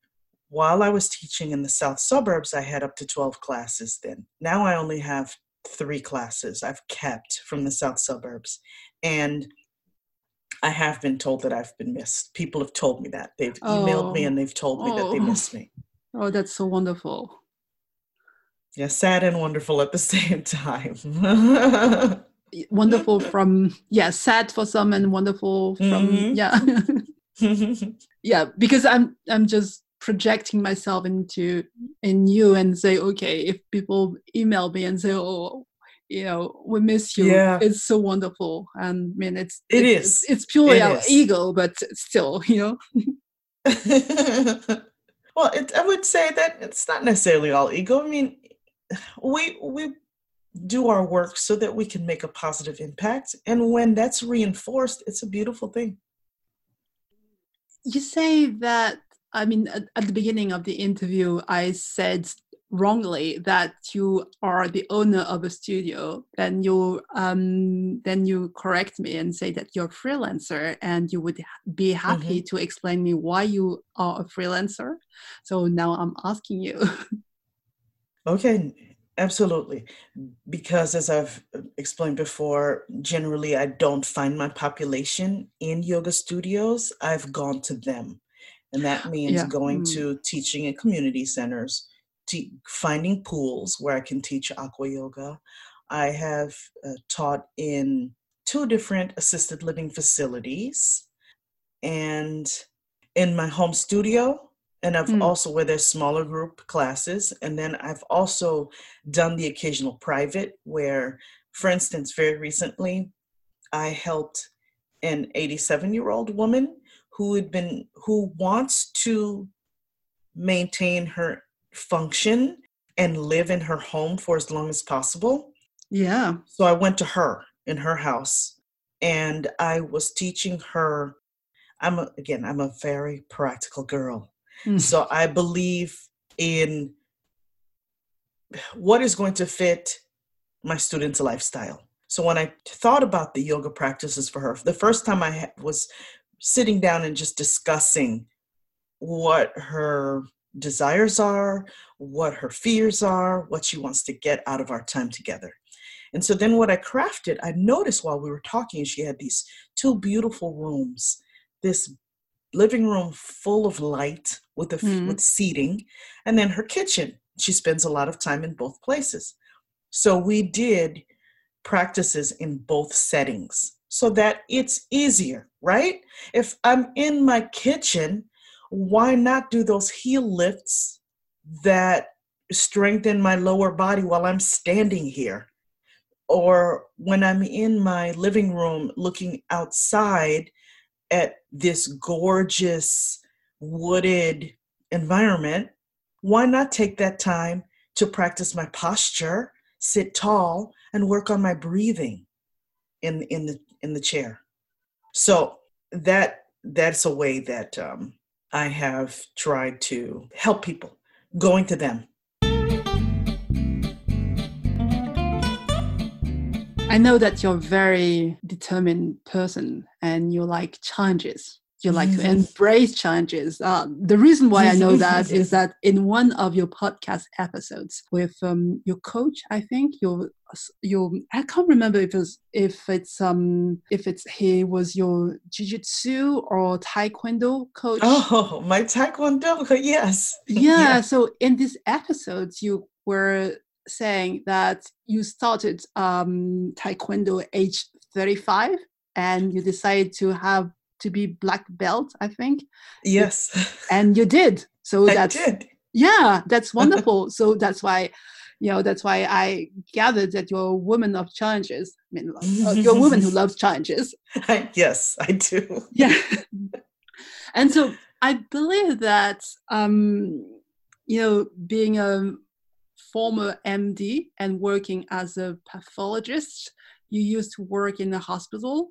while 0.48 0.82
I 0.82 0.90
was 0.90 1.08
teaching 1.08 1.50
in 1.50 1.62
the 1.62 1.68
south 1.68 1.98
suburbs, 1.98 2.54
I 2.54 2.60
had 2.60 2.84
up 2.84 2.94
to 2.96 3.06
12 3.06 3.40
classes 3.40 3.98
then. 4.02 4.26
Now 4.40 4.64
I 4.64 4.76
only 4.76 5.00
have 5.00 5.34
three 5.66 6.00
classes 6.00 6.62
I've 6.62 6.86
kept 6.88 7.40
from 7.44 7.64
the 7.64 7.70
south 7.72 7.98
suburbs. 7.98 8.60
And 9.02 9.46
I 10.62 10.70
have 10.70 11.00
been 11.00 11.18
told 11.18 11.42
that 11.42 11.52
I've 11.52 11.76
been 11.78 11.94
missed. 11.94 12.32
People 12.34 12.60
have 12.60 12.72
told 12.72 13.02
me 13.02 13.08
that. 13.10 13.30
They've 13.38 13.54
emailed 13.54 14.14
me 14.14 14.24
oh. 14.24 14.28
and 14.28 14.38
they've 14.38 14.54
told 14.54 14.84
me 14.84 14.92
oh. 14.92 14.96
that 14.96 15.12
they 15.12 15.20
oh. 15.20 15.26
miss 15.26 15.52
me. 15.52 15.72
Oh, 16.14 16.30
that's 16.30 16.54
so 16.54 16.64
wonderful. 16.64 17.42
Yeah, 18.76 18.88
sad 18.88 19.24
and 19.24 19.40
wonderful 19.40 19.80
at 19.80 19.92
the 19.92 19.98
same 20.14 20.42
time. 20.42 20.96
wonderful 22.70 23.20
from 23.20 23.74
yeah, 23.90 24.10
sad 24.10 24.52
for 24.52 24.66
some 24.66 24.92
and 24.92 25.12
wonderful 25.12 25.76
from 25.76 26.08
mm-hmm. 26.08 26.34
yeah. 26.34 26.60
yeah, 28.22 28.46
because 28.56 28.84
I'm 28.84 29.16
I'm 29.28 29.46
just 29.46 29.82
projecting 30.00 30.62
myself 30.62 31.04
into 31.04 31.64
in 32.02 32.26
you 32.26 32.54
and 32.54 32.78
say, 32.78 32.98
okay, 32.98 33.40
if 33.42 33.58
people 33.70 34.16
email 34.34 34.70
me 34.70 34.84
and 34.84 35.00
say, 35.00 35.12
oh, 35.12 35.66
you 36.08 36.24
know, 36.24 36.62
we 36.64 36.80
miss 36.80 37.18
you, 37.18 37.26
yeah. 37.26 37.58
it's 37.60 37.82
so 37.84 37.98
wonderful. 37.98 38.68
And 38.74 39.12
I 39.12 39.16
mean, 39.16 39.36
it's 39.36 39.62
it 39.68 39.84
it's, 39.84 40.08
is. 40.08 40.24
it's, 40.28 40.46
purely 40.46 40.78
it 40.78 40.82
our 40.82 40.96
is. 40.98 41.10
ego, 41.10 41.52
but 41.52 41.76
still, 41.92 42.42
you 42.46 42.56
know. 42.56 42.78
well, 45.36 45.50
it, 45.52 45.74
I 45.74 45.84
would 45.84 46.06
say 46.06 46.30
that 46.30 46.58
it's 46.60 46.88
not 46.88 47.04
necessarily 47.04 47.50
all 47.50 47.70
ego. 47.70 48.02
I 48.02 48.08
mean, 48.08 48.38
we 49.22 49.58
we 49.62 49.92
do 50.66 50.88
our 50.88 51.04
work 51.04 51.36
so 51.36 51.54
that 51.56 51.74
we 51.74 51.84
can 51.84 52.04
make 52.04 52.24
a 52.24 52.28
positive 52.28 52.80
impact, 52.80 53.36
and 53.46 53.70
when 53.70 53.94
that's 53.94 54.22
reinforced, 54.22 55.02
it's 55.06 55.22
a 55.22 55.26
beautiful 55.26 55.68
thing. 55.68 55.98
You 57.84 58.00
say 58.00 58.46
that 58.46 58.98
I 59.32 59.44
mean, 59.44 59.68
at, 59.68 59.84
at, 59.94 60.06
the 60.06 60.12
beginning 60.12 60.52
of 60.52 60.64
the 60.64 60.72
interview, 60.72 61.40
I 61.48 61.72
said 61.72 62.30
wrongly 62.70 63.38
that 63.38 63.74
you 63.94 64.30
are 64.42 64.68
the 64.68 64.86
owner 64.90 65.20
of 65.20 65.44
a 65.44 65.50
studio. 65.50 66.24
Then 66.36 66.62
you 66.62 67.02
um, 67.14 68.00
then 68.02 68.26
you 68.26 68.52
correct 68.56 68.98
me 68.98 69.16
and 69.16 69.34
say 69.34 69.50
that 69.52 69.68
you're 69.74 69.86
a 69.86 69.88
freelancer, 69.88 70.76
and 70.82 71.12
you 71.12 71.20
would 71.20 71.40
be 71.74 71.92
happy 71.92 72.40
mm-hmm. 72.40 72.56
to 72.56 72.62
explain 72.62 73.02
me 73.02 73.14
why 73.14 73.42
you 73.42 73.82
are 73.96 74.20
a 74.20 74.24
freelancer. 74.24 74.96
So 75.44 75.66
now 75.66 75.92
I'm 75.92 76.14
asking 76.24 76.62
you. 76.62 76.80
okay, 78.28 78.72
absolutely. 79.16 79.84
Because 80.48 80.94
as 80.94 81.10
I've 81.10 81.44
explained 81.76 82.16
before, 82.16 82.84
generally 83.02 83.56
I 83.56 83.66
don't 83.66 84.04
find 84.04 84.36
my 84.36 84.48
population 84.48 85.48
in 85.60 85.82
yoga 85.82 86.12
studios. 86.12 86.92
I've 87.00 87.32
gone 87.32 87.60
to 87.62 87.74
them 87.74 88.20
and 88.72 88.84
that 88.84 89.06
means 89.06 89.32
yeah. 89.32 89.46
going 89.46 89.82
mm. 89.82 89.94
to 89.94 90.18
teaching 90.24 90.64
in 90.64 90.74
community 90.74 91.24
centers, 91.24 91.88
te- 92.26 92.52
finding 92.66 93.22
pools 93.24 93.76
where 93.80 93.96
I 93.96 94.00
can 94.00 94.20
teach 94.20 94.52
aqua 94.56 94.88
yoga. 94.88 95.38
I 95.90 96.06
have 96.06 96.54
uh, 96.84 96.92
taught 97.08 97.46
in 97.56 98.12
two 98.44 98.66
different 98.66 99.12
assisted 99.16 99.62
living 99.62 99.90
facilities 99.90 101.06
and 101.82 102.46
in 103.14 103.34
my 103.34 103.46
home 103.46 103.72
studio 103.72 104.47
and 104.82 104.96
I've 104.96 105.06
mm. 105.06 105.22
also 105.22 105.50
where 105.50 105.64
there's 105.64 105.86
smaller 105.86 106.24
group 106.24 106.66
classes 106.66 107.32
and 107.42 107.58
then 107.58 107.74
I've 107.76 108.02
also 108.10 108.70
done 109.10 109.36
the 109.36 109.46
occasional 109.46 109.94
private 109.94 110.52
where 110.64 111.18
for 111.52 111.70
instance 111.70 112.12
very 112.14 112.38
recently 112.38 113.10
I 113.72 113.88
helped 113.88 114.48
an 115.02 115.30
87 115.34 115.94
year 115.94 116.10
old 116.10 116.34
woman 116.34 116.76
who 117.10 117.34
had 117.34 117.50
been 117.50 117.88
who 117.94 118.32
wants 118.38 118.90
to 119.02 119.48
maintain 120.34 121.06
her 121.06 121.42
function 121.74 122.58
and 122.96 123.16
live 123.16 123.50
in 123.50 123.60
her 123.60 123.76
home 123.76 124.16
for 124.16 124.36
as 124.36 124.50
long 124.50 124.68
as 124.68 124.82
possible. 124.82 125.52
Yeah. 125.90 126.34
So 126.46 126.64
I 126.64 126.72
went 126.72 126.98
to 126.98 127.04
her 127.04 127.44
in 127.66 127.76
her 127.76 127.96
house 127.96 128.60
and 129.00 129.48
I 129.58 129.80
was 129.80 130.12
teaching 130.12 130.60
her 130.72 131.16
I'm 131.80 131.98
a, 131.98 132.10
again 132.18 132.44
I'm 132.44 132.60
a 132.60 132.72
very 132.82 133.24
practical 133.28 133.84
girl. 133.84 134.32
Mm. 134.64 134.80
So 134.80 135.06
I 135.10 135.26
believe 135.26 135.98
in 136.36 136.94
what 138.74 139.02
is 139.02 139.14
going 139.14 139.34
to 139.34 139.46
fit 139.46 139.98
my 140.62 140.76
students' 140.76 141.20
lifestyle. 141.20 141.82
So 142.06 142.24
when 142.24 142.38
I 142.38 142.52
thought 142.66 143.02
about 143.02 143.34
the 143.34 143.42
yoga 143.42 143.70
practices 143.70 144.28
for 144.28 144.40
her, 144.40 144.56
the 144.64 144.72
first 144.72 145.04
time 145.04 145.22
I 145.22 145.52
was 145.60 145.88
sitting 146.40 146.80
down 146.80 147.04
and 147.04 147.16
just 147.16 147.36
discussing 147.36 148.26
what 148.98 149.52
her 149.56 150.22
desires 150.58 151.20
are, 151.20 151.66
what 151.98 152.34
her 152.34 152.50
fears 152.50 153.02
are, 153.02 153.42
what 153.48 153.64
she 153.64 153.76
wants 153.76 154.02
to 154.04 154.12
get 154.12 154.42
out 154.46 154.60
of 154.60 154.70
our 154.70 154.82
time 154.84 155.10
together. 155.10 155.52
And 156.14 156.24
so 156.24 156.32
then 156.32 156.56
what 156.56 156.70
I 156.70 156.76
crafted, 156.78 157.36
I 157.42 157.52
noticed 157.54 158.02
while 158.02 158.18
we 158.18 158.30
were 158.30 158.42
talking, 158.44 158.84
she 158.84 159.02
had 159.02 159.18
these 159.18 159.44
two 159.76 159.98
beautiful 160.00 160.54
rooms, 160.54 161.22
this 161.62 161.92
living 162.54 162.86
room 162.86 163.12
full 163.12 163.66
of 163.66 163.80
light 163.80 164.40
with 164.56 164.72
a, 164.72 164.78
mm. 164.78 165.08
with 165.08 165.20
seating, 165.20 165.84
and 166.26 166.38
then 166.38 166.48
her 166.48 166.62
kitchen. 166.62 167.18
She 167.38 167.52
spends 167.52 167.84
a 167.84 167.90
lot 167.90 168.08
of 168.08 168.18
time 168.18 168.42
in 168.44 168.54
both 168.54 168.82
places. 168.82 169.34
So 169.90 170.18
we 170.18 170.42
did 170.42 171.02
practices 171.64 172.32
in 172.32 172.58
both 172.58 172.92
settings 172.92 173.76
so 173.88 174.10
that 174.10 174.42
it's 174.48 174.86
easier, 174.90 175.48
right? 175.62 176.00
If 176.34 176.56
I'm 176.64 176.88
in 176.96 177.24
my 177.24 177.42
kitchen, 177.52 178.24
why 178.70 179.14
not 179.14 179.50
do 179.50 179.64
those 179.64 179.90
heel 179.90 180.22
lifts 180.22 181.00
that 181.64 182.08
strengthen 182.52 183.20
my 183.20 183.34
lower 183.34 183.72
body 183.72 184.02
while 184.02 184.26
I'm 184.26 184.40
standing 184.40 185.06
here? 185.06 185.48
Or 186.28 186.84
when 186.98 187.24
I'm 187.24 187.42
in 187.42 187.80
my 187.80 188.10
living 188.12 188.54
room 188.54 188.92
looking 188.96 189.42
outside 189.50 190.50
at 191.10 191.36
this 191.52 191.86
gorgeous 191.86 193.20
wooded 193.60 194.52
environment, 194.90 195.68
why 196.20 196.46
not 196.46 196.72
take 196.72 196.96
that 196.98 197.18
time 197.18 197.64
to 197.96 198.06
practice 198.06 198.54
my 198.54 198.66
posture, 198.66 199.52
sit 199.78 200.14
tall, 200.14 200.72
and 200.92 201.08
work 201.08 201.30
on 201.30 201.42
my 201.42 201.54
breathing 201.54 202.26
in, 203.02 203.22
in 203.22 203.46
the 203.46 203.58
in 203.82 203.92
the 203.92 204.00
chair. 204.00 204.40
So 205.14 205.58
that 205.92 206.46
that's 206.64 207.04
a 207.04 207.14
way 207.14 207.40
that 207.40 207.78
um, 207.78 208.14
I 208.52 208.66
have 208.66 209.20
tried 209.36 209.80
to 209.82 210.28
help 210.34 210.64
people, 210.64 210.98
going 211.38 211.66
to 211.66 211.76
them. 211.76 212.07
I 216.90 216.98
know 216.98 217.18
that 217.18 217.42
you're 217.42 217.54
a 217.54 217.58
very 217.58 218.38
determined 218.46 219.24
person 219.24 219.86
and 220.02 220.32
you 220.32 220.44
like 220.44 220.78
challenges 220.80 221.60
you 221.84 221.92
like 221.92 222.14
to 222.16 222.28
embrace 222.28 222.94
challenges. 222.94 223.60
Uh, 223.60 223.86
the 224.00 224.18
reason 224.18 224.50
why 224.50 224.66
I 224.66 224.74
know 224.74 224.96
that 224.96 225.30
is 225.30 225.50
that 225.56 225.74
in 225.82 226.04
one 226.04 226.32
of 226.32 226.54
your 226.54 226.66
podcast 226.66 227.24
episodes 227.38 228.02
with 228.10 228.34
um, 228.42 228.82
your 228.84 228.96
coach, 228.96 229.40
I 229.50 229.60
think 229.60 229.94
your 230.02 230.30
your 230.82 231.12
I 231.32 231.42
can't 231.42 231.68
remember 231.68 232.00
if 232.00 232.14
it's 232.14 232.38
if 232.52 232.88
it's 232.88 233.20
um 233.20 233.82
if 233.90 234.06
it's 234.06 234.28
he 234.30 234.64
was 234.64 234.96
your 234.96 235.38
jiu-jitsu 235.50 236.38
or 236.48 236.78
taekwondo 236.78 237.66
coach. 237.74 238.00
Oh, 238.02 238.62
my 238.66 238.82
taekwondo, 238.82 239.66
yes. 239.82 240.36
Yeah, 240.48 240.80
yeah. 240.80 241.00
So 241.00 241.30
in 241.38 241.56
these 241.56 241.76
episodes, 241.86 242.62
you 242.62 242.88
were 243.06 243.56
saying 243.88 244.42
that 244.46 244.84
you 245.06 245.22
started 245.22 245.82
um, 245.96 246.72
taekwondo 246.76 247.44
age 247.52 247.86
35 248.14 248.78
and 249.16 249.52
you 249.52 249.62
decided 249.62 250.12
to 250.14 250.28
have 250.30 250.70
to 251.00 251.10
be 251.10 251.26
black 251.26 251.64
belt, 251.68 252.12
I 252.20 252.28
think. 252.28 252.64
Yes. 253.04 253.50
And 253.90 254.16
you 254.16 254.26
did. 254.26 254.66
So 254.82 255.08
I 255.08 255.14
that's 255.14 255.34
did. 255.36 255.68
yeah, 255.92 256.42
that's 256.46 256.74
wonderful. 256.80 257.30
so 257.30 257.54
that's 257.54 257.82
why, 257.82 258.10
you 258.60 258.70
know, 258.70 258.82
that's 258.82 259.04
why 259.04 259.24
I 259.24 259.68
gathered 259.92 260.32
that 260.32 260.50
you're 260.50 260.72
a 260.72 260.74
woman 260.74 261.14
of 261.16 261.32
challenges. 261.32 261.94
I 261.96 262.08
mean, 262.12 262.32
uh, 262.66 262.72
you're 262.72 262.96
a 262.96 263.00
woman 263.00 263.20
who 263.22 263.30
loves 263.40 263.54
challenges. 263.56 264.14
yes, 264.74 265.16
I 265.20 265.32
do. 265.32 265.82
Yeah. 265.92 266.14
and 267.54 267.72
so 267.72 267.94
I 268.20 268.40
believe 268.50 269.00
that, 269.00 269.42
um, 269.70 270.44
you 271.06 271.20
know, 271.20 271.46
being 271.66 271.98
a 271.98 272.34
former 273.12 273.58
MD 273.66 274.26
and 274.38 274.60
working 274.60 275.06
as 275.10 275.36
a 275.36 275.58
pathologist, 275.70 276.72
you 277.10 277.20
used 277.20 277.52
to 277.56 277.62
work 277.62 278.00
in 278.00 278.12
a 278.12 278.18
hospital. 278.18 278.88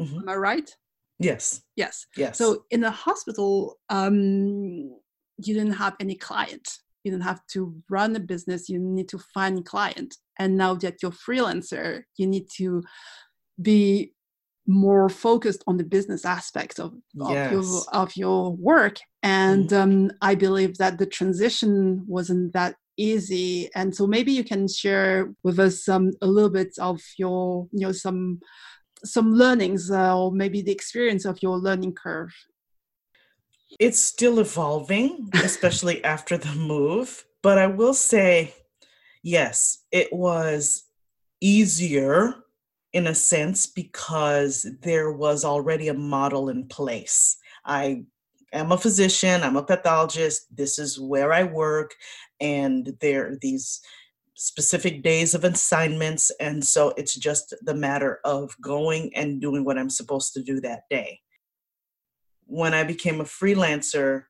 Mm-hmm. 0.00 0.18
Am 0.18 0.28
I 0.28 0.36
right? 0.36 0.76
Yes. 1.18 1.62
Yes. 1.76 2.06
Yes. 2.16 2.38
So 2.38 2.64
in 2.70 2.80
the 2.80 2.90
hospital, 2.90 3.78
um, 3.88 4.94
you 5.38 5.54
didn't 5.54 5.72
have 5.74 5.94
any 6.00 6.16
client. 6.16 6.78
You 7.04 7.12
didn't 7.12 7.24
have 7.24 7.40
to 7.52 7.74
run 7.88 8.16
a 8.16 8.20
business. 8.20 8.68
You 8.68 8.78
need 8.78 9.08
to 9.10 9.18
find 9.18 9.64
client. 9.64 10.16
And 10.38 10.56
now 10.56 10.74
that 10.76 11.02
you're 11.02 11.12
freelancer, 11.12 12.02
you 12.16 12.26
need 12.26 12.48
to 12.56 12.82
be 13.60 14.12
more 14.66 15.08
focused 15.08 15.64
on 15.66 15.76
the 15.76 15.84
business 15.84 16.24
aspects 16.24 16.78
of, 16.78 16.92
of, 17.20 17.30
yes. 17.30 17.52
your, 17.52 17.82
of 17.92 18.16
your 18.16 18.52
work. 18.52 18.98
And 19.22 19.68
mm-hmm. 19.68 20.06
um, 20.06 20.10
I 20.20 20.34
believe 20.34 20.78
that 20.78 20.98
the 20.98 21.06
transition 21.06 22.04
wasn't 22.06 22.52
that 22.52 22.76
easy. 23.02 23.70
And 23.74 23.94
so 23.94 24.06
maybe 24.06 24.32
you 24.32 24.44
can 24.44 24.68
share 24.68 25.32
with 25.42 25.58
us 25.58 25.84
some 25.84 26.12
a 26.22 26.26
little 26.26 26.50
bit 26.50 26.74
of 26.78 27.00
your, 27.18 27.68
you 27.72 27.86
know, 27.86 27.92
some 27.92 28.40
some 29.04 29.34
learnings 29.34 29.90
uh, 29.90 30.16
or 30.16 30.30
maybe 30.30 30.62
the 30.62 30.70
experience 30.70 31.24
of 31.24 31.42
your 31.42 31.58
learning 31.58 31.92
curve. 31.94 32.32
It's 33.80 33.98
still 33.98 34.38
evolving, 34.38 35.30
especially 35.34 36.04
after 36.04 36.38
the 36.38 36.54
move. 36.54 37.24
But 37.42 37.58
I 37.58 37.66
will 37.66 37.94
say, 37.94 38.54
yes, 39.22 39.78
it 39.90 40.12
was 40.12 40.84
easier 41.40 42.34
in 42.92 43.06
a 43.06 43.14
sense 43.14 43.66
because 43.66 44.66
there 44.82 45.10
was 45.10 45.44
already 45.44 45.88
a 45.88 45.94
model 45.94 46.48
in 46.48 46.68
place. 46.68 47.38
I 47.64 48.04
am 48.52 48.72
a 48.72 48.78
physician, 48.78 49.42
I'm 49.42 49.56
a 49.56 49.62
pathologist, 49.62 50.46
this 50.54 50.78
is 50.78 51.00
where 51.00 51.32
I 51.32 51.44
work, 51.44 51.94
and 52.40 52.96
there 53.00 53.28
are 53.28 53.38
these 53.40 53.80
specific 54.34 55.02
days 55.02 55.34
of 55.34 55.44
assignments. 55.44 56.30
And 56.40 56.64
so 56.64 56.92
it's 56.96 57.14
just 57.14 57.54
the 57.62 57.74
matter 57.74 58.20
of 58.24 58.54
going 58.60 59.14
and 59.14 59.40
doing 59.40 59.64
what 59.64 59.78
I'm 59.78 59.90
supposed 59.90 60.32
to 60.34 60.42
do 60.42 60.60
that 60.60 60.82
day. 60.90 61.20
When 62.46 62.74
I 62.74 62.84
became 62.84 63.20
a 63.20 63.24
freelancer, 63.24 64.24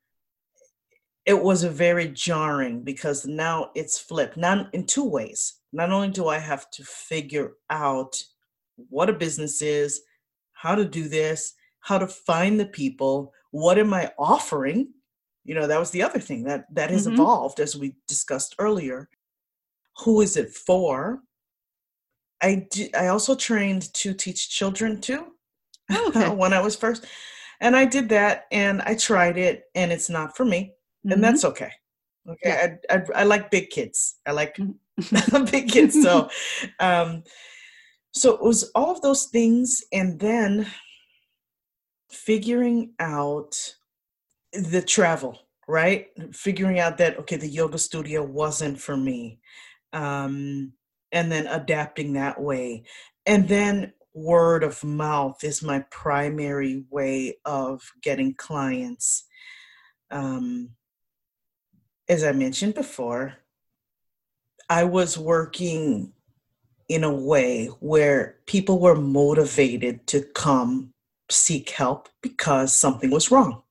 it 1.25 1.41
was 1.41 1.62
a 1.62 1.71
very 1.71 2.09
jarring 2.09 2.83
because 2.83 3.26
now 3.26 3.71
it's 3.75 3.99
flipped, 3.99 4.37
not 4.37 4.73
in 4.75 4.87
two 4.87 5.05
ways. 5.05 5.55
Not 5.73 5.91
only 5.91 6.11
do 6.11 6.29
I 6.29 6.38
have 6.38 6.71
to 6.73 6.85
figure 6.85 7.52
out 7.71 8.23
what 8.76 9.09
a 9.09 9.14
business 9.14 9.62
is, 9.62 10.02
how 10.52 10.75
to 10.75 10.85
do 10.85 11.09
this, 11.09 11.55
how 11.81 11.99
to 11.99 12.07
find 12.07 12.59
the 12.59 12.67
people, 12.67 13.33
what 13.52 13.78
am 13.78 13.94
I 13.94 14.11
offering? 14.18 14.88
You 15.44 15.54
know, 15.54 15.66
that 15.66 15.78
was 15.78 15.90
the 15.90 16.02
other 16.02 16.18
thing 16.18 16.44
that 16.44 16.66
that 16.75 16.90
has 16.90 17.06
mm-hmm. 17.06 17.14
evolved 17.14 17.61
as 17.61 17.76
we 17.76 17.94
discussed 18.09 18.56
earlier. 18.59 19.09
Who 19.99 20.21
is 20.21 20.37
it 20.37 20.50
for? 20.50 21.21
I 22.42 22.66
do, 22.71 22.88
I 22.99 23.06
also 23.06 23.37
trained 23.37 23.92
to 23.94 24.12
teach 24.12 24.50
children 24.50 25.00
too. 25.00 25.26
Oh, 25.90 26.09
okay. 26.16 26.28
when 26.28 26.52
I 26.52 26.61
was 26.61 26.75
first, 26.75 27.06
and 27.61 27.76
I 27.76 27.85
did 27.85 28.09
that, 28.09 28.47
and 28.50 28.82
I 28.82 28.97
tried 28.97 29.38
it, 29.38 29.64
and 29.75 29.92
it's 29.92 30.11
not 30.11 30.37
for 30.37 30.44
me, 30.44 30.73
mm-hmm. 31.06 31.12
and 31.12 31.23
that's 31.25 31.44
okay. 31.44 31.71
Okay, 32.28 32.38
yeah. 32.44 32.76
I, 32.90 32.97
I, 32.97 33.21
I 33.21 33.25
like 33.25 33.50
big 33.50 33.71
kids. 33.71 34.16
I 34.26 34.32
like 34.32 34.56
mm-hmm. 34.56 35.44
big 35.50 35.68
kids. 35.68 36.00
So, 36.00 36.28
um, 36.80 37.25
so 38.12 38.35
it 38.35 38.42
was 38.42 38.71
all 38.75 38.92
of 38.92 39.00
those 39.02 39.26
things 39.26 39.82
and 39.92 40.21
then 40.21 40.66
figuring 42.12 42.92
out 42.99 43.75
the 44.52 44.83
travel 44.83 45.38
right? 45.69 46.09
Figuring 46.33 46.81
out 46.81 46.99
that 46.99 47.19
okay 47.21 47.37
the 47.37 47.49
yoga 47.49 47.78
studio 47.78 48.23
wasn't 48.23 48.78
for 48.81 48.97
me 48.97 49.38
um, 49.92 50.73
and 51.12 51.31
then 51.31 51.47
adapting 51.47 52.14
that 52.14 52.40
way. 52.40 52.85
And 53.26 53.49
then 53.49 53.92
word 54.12 54.64
of 54.64 54.83
mouth 54.85 55.42
is 55.45 55.62
my 55.62 55.81
primary 55.90 56.85
way 56.90 57.38
of 57.45 57.83
getting 58.02 58.35
clients. 58.35 59.25
Um, 60.11 60.71
as 62.09 62.25
i 62.25 62.33
mentioned 62.33 62.75
before 62.75 63.35
i 64.69 64.82
was 64.82 65.17
working 65.17 66.13
in 66.89 67.04
a 67.04 67.13
way 67.13 67.67
where 67.80 68.37
people 68.47 68.80
were 68.80 68.97
motivated 68.97 70.06
to 70.08 70.21
come 70.34 70.92
seek 71.32 71.71
help 71.71 72.08
because 72.23 72.76
something 72.76 73.10
was 73.10 73.30
wrong. 73.30 73.62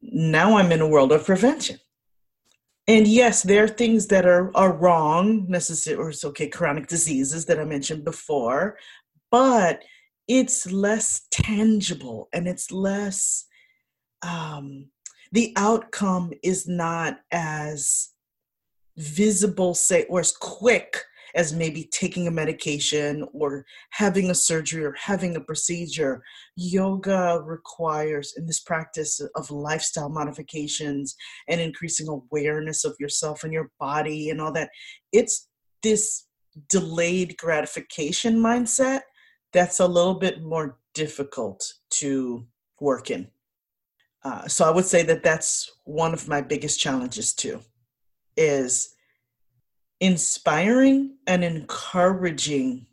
Now 0.00 0.56
I'm 0.56 0.72
in 0.72 0.80
a 0.80 0.88
world 0.88 1.12
of 1.12 1.24
prevention. 1.24 1.78
And 2.86 3.08
yes, 3.08 3.42
there 3.42 3.64
are 3.64 3.68
things 3.68 4.08
that 4.08 4.26
are, 4.26 4.54
are 4.54 4.72
wrong, 4.72 5.46
necessary, 5.48 5.96
or 5.96 6.10
it's 6.10 6.24
okay, 6.24 6.48
chronic 6.48 6.86
diseases 6.86 7.46
that 7.46 7.58
I 7.58 7.64
mentioned 7.64 8.04
before, 8.04 8.76
but 9.30 9.82
it's 10.28 10.70
less 10.70 11.26
tangible 11.30 12.28
and 12.32 12.46
it's 12.46 12.70
less, 12.70 13.46
um, 14.22 14.86
the 15.32 15.54
outcome 15.56 16.32
is 16.42 16.68
not 16.68 17.20
as 17.32 18.10
visible, 18.96 19.74
say, 19.74 20.04
or 20.04 20.20
as 20.20 20.32
quick 20.32 21.02
as 21.34 21.52
maybe 21.52 21.88
taking 21.92 22.26
a 22.26 22.30
medication 22.30 23.26
or 23.32 23.64
having 23.90 24.30
a 24.30 24.34
surgery 24.34 24.84
or 24.84 24.94
having 24.98 25.36
a 25.36 25.40
procedure. 25.40 26.22
Yoga 26.56 27.40
requires, 27.44 28.34
in 28.36 28.46
this 28.46 28.60
practice 28.60 29.20
of 29.34 29.50
lifestyle 29.50 30.08
modifications 30.08 31.16
and 31.48 31.60
increasing 31.60 32.08
awareness 32.08 32.84
of 32.84 32.94
yourself 33.00 33.44
and 33.44 33.52
your 33.52 33.70
body 33.80 34.30
and 34.30 34.40
all 34.40 34.52
that, 34.52 34.70
it's 35.12 35.48
this 35.82 36.26
delayed 36.68 37.36
gratification 37.36 38.36
mindset 38.36 39.00
that's 39.52 39.80
a 39.80 39.86
little 39.86 40.14
bit 40.14 40.42
more 40.42 40.78
difficult 40.94 41.64
to 41.90 42.46
work 42.80 43.10
in. 43.10 43.28
Uh, 44.24 44.48
so 44.48 44.64
I 44.64 44.70
would 44.70 44.86
say 44.86 45.02
that 45.02 45.22
that's 45.22 45.70
one 45.84 46.14
of 46.14 46.28
my 46.28 46.40
biggest 46.40 46.80
challenges 46.80 47.34
too, 47.34 47.60
is 48.36 48.94
inspiring 50.04 51.16
and 51.26 51.42
encouraging 51.42 52.86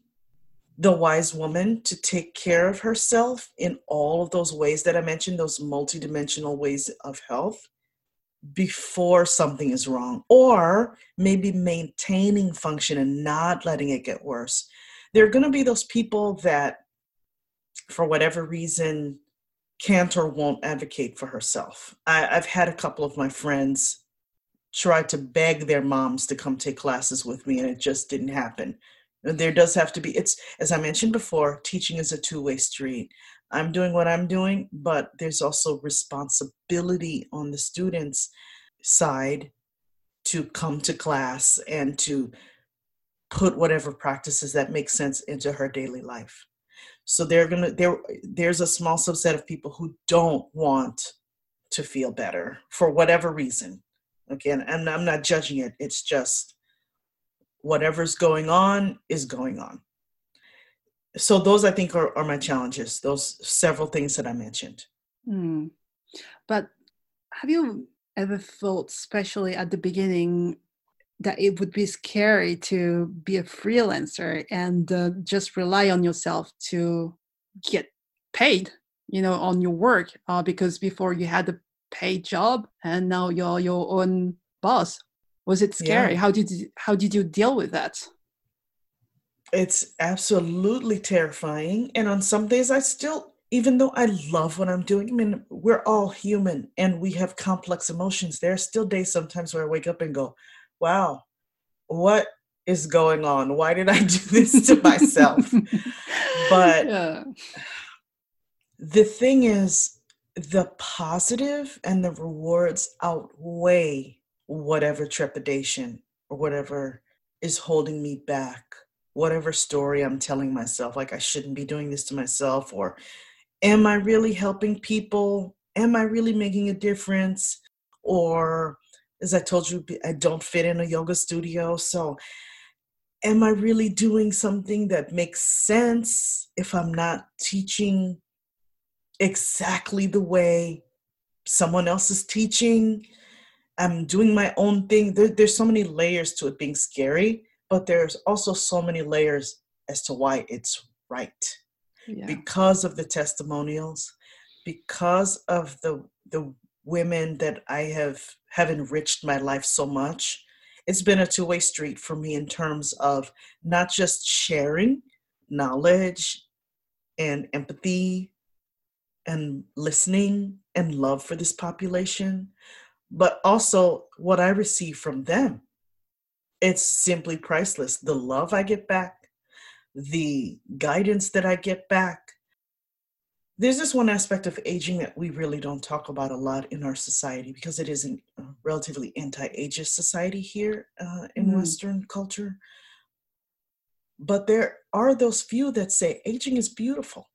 the 0.78 0.92
wise 0.92 1.34
woman 1.34 1.82
to 1.82 2.02
take 2.02 2.34
care 2.34 2.70
of 2.70 2.80
herself 2.80 3.52
in 3.58 3.78
all 3.88 4.24
of 4.24 4.30
those 4.32 4.54
ways 4.54 4.84
that 4.84 4.96
I 4.96 5.02
mentioned, 5.02 5.38
those 5.38 5.60
multidimensional 5.60 6.58
ways 6.58 6.90
of 7.04 7.20
health 7.28 7.68
before 8.54 9.26
something 9.26 9.72
is 9.72 9.90
wrong, 9.90 10.24
or 10.30 10.98
maybe 11.18 11.52
maintaining 11.52 12.54
function 12.54 12.98
and 12.98 13.26
not 13.26 13.66
letting 13.66 13.90
it 13.90 14.06
get 14.06 14.24
worse. 14.24 14.70
There 15.14 15.26
are 15.26 15.30
going 15.30 15.44
to 15.44 15.52
be 15.52 15.64
those 15.64 15.84
people 15.84 16.36
that, 16.36 16.78
for 17.90 18.06
whatever 18.06 18.46
reason, 18.46 19.20
can't 19.84 20.16
or 20.16 20.30
won't 20.30 20.64
advocate 20.64 21.20
for 21.20 21.26
herself. 21.26 21.94
I, 22.08 22.22
have 22.22 22.46
had 22.46 22.70
a 22.70 22.74
couple 22.74 23.04
of 23.04 23.18
my 23.18 23.28
friends 23.28 24.01
tried 24.74 25.10
to 25.10 25.18
beg 25.18 25.68
their 25.68 25.82
moms 25.82 26.26
to 26.28 26.36
come 26.36 26.58
take 26.58 26.78
classes 26.78 27.26
with 27.26 27.46
me 27.46 27.60
and 27.60 27.70
it 27.70 27.80
just 27.80 28.10
didn't 28.10 28.30
happen. 28.30 28.78
There 29.24 29.52
does 29.52 29.76
have 29.76 29.94
to 29.94 30.02
be 30.02 30.18
it's 30.18 30.40
as 30.60 30.72
i 30.72 30.78
mentioned 30.78 31.12
before 31.14 31.62
teaching 31.64 31.98
is 31.98 32.12
a 32.12 32.18
two-way 32.18 32.58
street. 32.58 33.12
I'm 33.52 33.72
doing 33.72 33.94
what 33.94 34.08
i'm 34.08 34.28
doing 34.28 34.70
but 34.72 35.12
there's 35.20 35.42
also 35.42 35.80
responsibility 35.82 37.28
on 37.32 37.52
the 37.52 37.58
students 37.58 38.30
side 38.82 39.52
to 40.26 40.46
come 40.46 40.80
to 40.82 40.94
class 40.94 41.60
and 41.68 41.98
to 42.00 42.32
put 43.30 43.58
whatever 43.58 43.92
practices 43.94 44.54
that 44.54 44.72
make 44.72 44.90
sense 44.90 45.22
into 45.22 45.52
her 45.52 45.70
daily 45.70 46.02
life. 46.02 46.46
So 47.06 47.26
they're 47.26 47.48
gonna 47.48 47.72
there 47.72 47.98
there's 48.24 48.62
a 48.62 48.68
small 48.68 48.98
subset 48.98 49.34
of 49.34 49.48
people 49.48 49.72
who 49.72 49.96
don't 50.08 50.46
want 50.54 51.14
to 51.72 51.84
feel 51.84 52.12
better 52.12 52.60
for 52.70 52.92
whatever 52.92 53.32
reason 53.32 53.82
Again, 54.32 54.62
and 54.62 54.90
I'm 54.90 55.06
not 55.06 55.24
judging 55.24 55.60
it. 55.60 55.74
It's 55.80 56.02
just 56.02 56.56
whatever's 57.62 58.16
going 58.16 58.50
on 58.50 59.00
is 59.10 59.26
going 59.26 59.60
on. 59.60 59.82
So 61.18 61.40
those 61.40 61.66
I 61.66 61.72
think 61.72 61.96
are, 61.96 62.18
are 62.18 62.24
my 62.24 62.38
challenges, 62.38 63.02
those 63.02 63.46
several 63.48 63.88
things 63.88 64.16
that 64.16 64.26
I 64.26 64.34
mentioned. 64.34 64.86
Mm. 65.28 65.72
But 66.48 66.70
have 67.34 67.50
you 67.50 67.88
ever 68.16 68.38
thought, 68.38 68.90
especially 68.90 69.54
at 69.56 69.70
the 69.70 69.78
beginning, 69.78 70.58
that 71.20 71.40
it 71.40 71.60
would 71.60 71.72
be 71.72 71.86
scary 71.86 72.56
to 72.56 73.08
be 73.24 73.38
a 73.38 73.44
freelancer 73.44 74.46
and 74.50 74.92
uh, 74.92 75.12
just 75.24 75.58
rely 75.58 75.90
on 75.90 76.04
yourself 76.04 76.52
to 76.70 77.16
get 77.70 77.92
paid 78.34 78.72
you 79.12 79.22
know 79.22 79.34
on 79.34 79.62
your 79.62 79.72
work 79.72 80.18
uh, 80.28 80.42
because 80.42 80.80
before 80.80 81.14
you 81.14 81.28
had 81.28 81.46
the 81.46 81.60
paid 81.92 82.24
job 82.24 82.68
and 82.84 83.10
now 83.10 83.30
you're 83.30 83.60
your 83.60 84.02
own 84.02 84.36
boss. 84.62 85.00
Was 85.46 85.62
it 85.62 85.74
scary? 85.74 86.14
Yeah. 86.14 86.20
how 86.20 86.32
did 86.32 86.50
you 86.50 86.70
how 86.78 86.96
did 86.96 87.14
you 87.14 87.24
deal 87.24 87.56
with 87.56 87.72
that? 87.72 88.02
It's 89.54 89.94
absolutely 90.00 91.00
terrifying. 91.00 91.92
And 91.96 92.08
on 92.08 92.22
some 92.22 92.48
days 92.48 92.72
i 92.72 92.80
still 92.80 93.34
even 93.52 93.78
though 93.78 93.92
i 93.96 94.06
love 94.32 94.58
what 94.60 94.70
i'm 94.70 94.84
doing 94.84 95.10
i 95.10 95.12
mean 95.12 95.44
we're 95.50 95.84
all 95.86 96.08
human 96.08 96.70
and 96.78 97.02
we 97.02 97.12
have 97.12 97.36
complex 97.36 97.90
emotions. 97.90 98.40
There 98.40 98.54
are 98.54 98.58
still 98.58 98.86
days 98.86 99.12
sometimes 99.12 99.54
where 99.54 99.64
i 99.64 99.68
wake 99.68 99.88
up 99.88 100.02
and 100.02 100.16
go 100.16 100.36
wow 100.80 101.24
what 101.88 102.28
is 102.66 102.88
going 102.88 103.26
on? 103.26 103.56
Why 103.56 103.74
did 103.74 103.90
i 103.90 104.00
do 104.16 104.18
this 104.18 104.68
to 104.68 104.76
myself? 104.82 105.54
But 106.50 106.86
yeah. 106.86 107.24
the 108.78 109.06
thing 109.06 109.44
is, 109.44 110.01
the 110.36 110.72
positive 110.78 111.80
and 111.84 112.04
the 112.04 112.12
rewards 112.12 112.96
outweigh 113.02 114.18
whatever 114.48 115.06
trepidation 115.06 116.02
or 116.30 116.38
whatever 116.38 117.02
is 117.42 117.58
holding 117.58 118.02
me 118.02 118.24
back, 118.28 118.64
whatever 119.14 119.52
story 119.52 120.02
I'm 120.02 120.20
telling 120.20 120.54
myself, 120.54 120.96
like 120.96 121.14
I 121.14 121.18
shouldn't 121.18 121.56
be 121.56 121.66
doing 121.66 121.90
this 121.90 122.04
to 122.06 122.16
myself, 122.16 122.72
or 122.74 122.98
am 123.62 123.86
I 123.86 123.96
really 123.96 124.34
helping 124.34 124.80
people? 124.80 125.56
Am 125.76 125.96
I 125.96 126.04
really 126.04 126.34
making 126.34 126.70
a 126.70 126.74
difference? 126.74 127.60
Or, 128.04 128.78
as 129.22 129.34
I 129.34 129.40
told 129.40 129.70
you, 129.70 129.86
I 130.04 130.14
don't 130.14 130.44
fit 130.44 130.66
in 130.66 130.80
a 130.80 130.86
yoga 130.86 131.14
studio. 131.14 131.78
So, 131.78 132.18
am 133.24 133.44
I 133.44 133.50
really 133.50 133.90
doing 133.90 134.32
something 134.32 134.88
that 134.88 135.14
makes 135.14 135.42
sense 135.42 136.50
if 136.58 136.74
I'm 136.74 136.94
not 136.94 137.26
teaching 137.40 138.18
exactly 139.22 140.08
the 140.08 140.20
way 140.20 140.84
someone 141.46 141.88
else 141.88 142.12
is 142.12 142.26
teaching? 142.26 143.06
I'm 143.78 144.06
doing 144.06 144.36
my 144.36 144.54
own 144.58 144.88
thing. 144.88 145.14
There, 145.14 145.30
there's 145.30 145.56
so 145.56 145.66
many 145.66 145.84
layers 145.84 146.34
to 146.36 146.48
it 146.48 146.60
being 146.60 146.76
scary, 146.76 147.46
but 147.70 147.86
there's 147.86 148.16
also 148.28 148.54
so 148.54 148.82
many 148.82 149.02
layers 149.02 149.62
as 149.88 150.02
to 150.04 150.14
why 150.14 150.46
it's 150.50 150.88
right. 151.10 151.58
Yeah. 152.08 152.26
Because 152.26 152.84
of 152.84 152.96
the 152.96 153.06
testimonials, 153.06 154.12
because 154.66 155.38
of 155.48 155.80
the 155.82 156.04
the 156.30 156.54
women 156.84 157.38
that 157.38 157.64
I 157.68 157.82
have 157.82 158.20
have 158.50 158.72
enriched 158.72 159.24
my 159.24 159.38
life 159.38 159.64
so 159.64 159.86
much, 159.86 160.44
it's 160.88 161.02
been 161.02 161.20
a 161.20 161.28
two-way 161.28 161.60
street 161.60 162.00
for 162.00 162.16
me 162.16 162.34
in 162.34 162.48
terms 162.48 162.94
of 162.94 163.32
not 163.64 163.92
just 163.92 164.26
sharing 164.26 165.04
knowledge 165.50 166.44
and 167.18 167.48
empathy 167.54 168.31
and 169.26 169.64
listening 169.76 170.60
and 170.76 170.96
love 170.96 171.24
for 171.24 171.36
this 171.36 171.52
population, 171.52 172.50
but 173.10 173.40
also 173.44 174.06
what 174.18 174.40
I 174.40 174.50
receive 174.50 174.98
from 174.98 175.24
them. 175.24 175.62
It's 176.62 176.84
simply 176.84 177.38
priceless. 177.38 177.98
The 177.98 178.14
love 178.14 178.54
I 178.54 178.64
get 178.64 178.88
back, 178.88 179.30
the 179.96 180.60
guidance 180.78 181.30
that 181.32 181.46
I 181.46 181.56
get 181.56 181.90
back. 181.90 182.32
There's 183.58 183.78
this 183.78 183.94
one 183.94 184.10
aspect 184.10 184.48
of 184.48 184.60
aging 184.66 185.00
that 185.00 185.16
we 185.16 185.30
really 185.30 185.60
don't 185.60 185.84
talk 185.84 186.10
about 186.10 186.32
a 186.32 186.36
lot 186.36 186.72
in 186.72 186.84
our 186.84 186.96
society 186.96 187.52
because 187.52 187.80
it 187.80 187.90
is 187.90 188.06
a 188.06 188.18
relatively 188.64 189.14
anti 189.18 189.48
ageist 189.50 189.94
society 189.94 190.42
here 190.42 190.88
uh, 191.00 191.28
in 191.36 191.48
mm. 191.48 191.58
Western 191.58 192.06
culture. 192.06 192.58
But 194.18 194.48
there 194.48 194.78
are 194.94 195.14
those 195.14 195.42
few 195.42 195.72
that 195.74 195.92
say 195.92 196.22
aging 196.26 196.58
is 196.58 196.70
beautiful. 196.70 197.30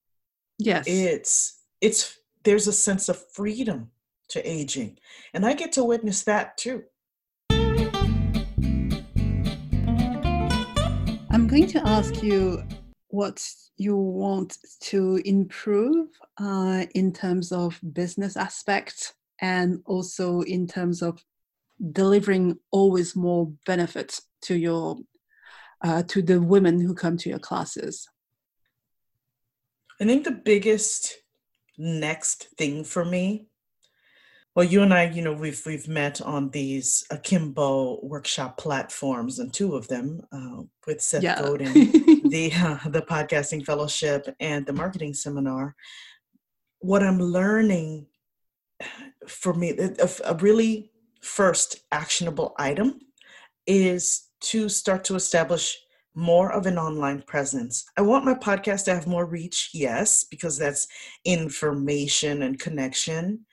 Yes. 0.59 0.87
It's, 0.89 1.56
it's, 1.81 2.19
there's 2.45 2.67
a 2.67 2.73
sense 2.73 3.09
of 3.09 3.19
freedom 3.33 3.91
to 4.29 4.49
aging. 4.49 4.99
And 5.35 5.45
I 5.47 5.55
get 5.55 5.73
to 5.73 5.85
witness 5.85 6.23
that 6.25 6.57
too. 6.57 6.85
I'm 11.31 11.47
going 11.47 11.67
to 11.69 11.87
ask 11.87 12.23
you 12.23 12.63
what 13.09 13.43
you 13.77 13.97
want 13.97 14.57
to 14.81 15.21
improve 15.25 16.09
uh, 16.39 16.87
in 16.95 17.13
terms 17.13 17.53
of 17.53 17.79
business 17.93 18.37
aspect 18.37 19.15
and 19.41 19.83
also 19.85 20.41
in 20.43 20.67
terms 20.67 21.03
of 21.03 21.23
delivering 21.93 22.59
always 22.71 23.15
more 23.15 23.53
benefits 23.67 24.23
to 24.43 24.57
your 24.57 24.97
uh, 25.85 26.03
to 26.05 26.23
the 26.23 26.41
women 26.41 26.81
who 26.81 26.95
come 26.95 27.19
to 27.19 27.29
your 27.29 27.39
classes 27.39 28.09
i 30.01 30.05
think 30.05 30.25
the 30.25 30.31
biggest 30.31 31.19
next 31.79 32.49
thing 32.57 32.85
for 32.85 33.05
me 33.05 33.47
well, 34.57 34.65
you 34.65 34.83
and 34.83 34.95
I, 34.95 35.11
you 35.11 35.21
know, 35.21 35.35
we've 35.35 35.63
we've 35.67 35.87
met 35.87 36.23
on 36.23 36.49
these 36.49 37.05
Akimbo 37.11 38.01
workshop 38.03 38.57
platforms, 38.57 39.39
and 39.39 39.53
two 39.53 39.77
of 39.77 39.87
them 39.89 40.23
uh, 40.33 40.63
with 40.87 41.03
Seth 41.03 41.23
yeah. 41.23 41.43
Godin, 41.43 41.75
the 42.31 42.51
uh, 42.57 42.89
the 42.89 43.03
podcasting 43.03 43.67
fellowship 43.67 44.35
and 44.41 44.65
the 44.65 44.73
marketing 44.73 45.13
seminar. 45.13 45.77
What 46.79 47.03
I'm 47.03 47.19
learning 47.19 48.07
for 49.29 49.53
me, 49.53 49.73
a, 49.79 50.09
a 50.25 50.35
really 50.37 50.91
first 51.21 51.81
actionable 51.93 52.55
item 52.59 53.01
is 53.67 54.29
to 54.41 54.71
start 54.71 55.05
to 55.05 55.17
establish 55.17 55.77
more 56.17 56.51
of 56.51 56.67
an 56.67 56.79
online 56.79 57.23
presence. 57.23 57.85
I 57.97 58.03
want 58.03 58.25
my 58.25 58.35
podcast 58.35 58.87
to 58.87 58.95
have 58.95 59.07
more 59.07 59.27
reach, 59.27 59.71
yes, 59.73 60.25
because 60.25 60.59
that's 60.59 60.89
information 61.25 62.43
and 62.43 62.59
connection 62.59 63.47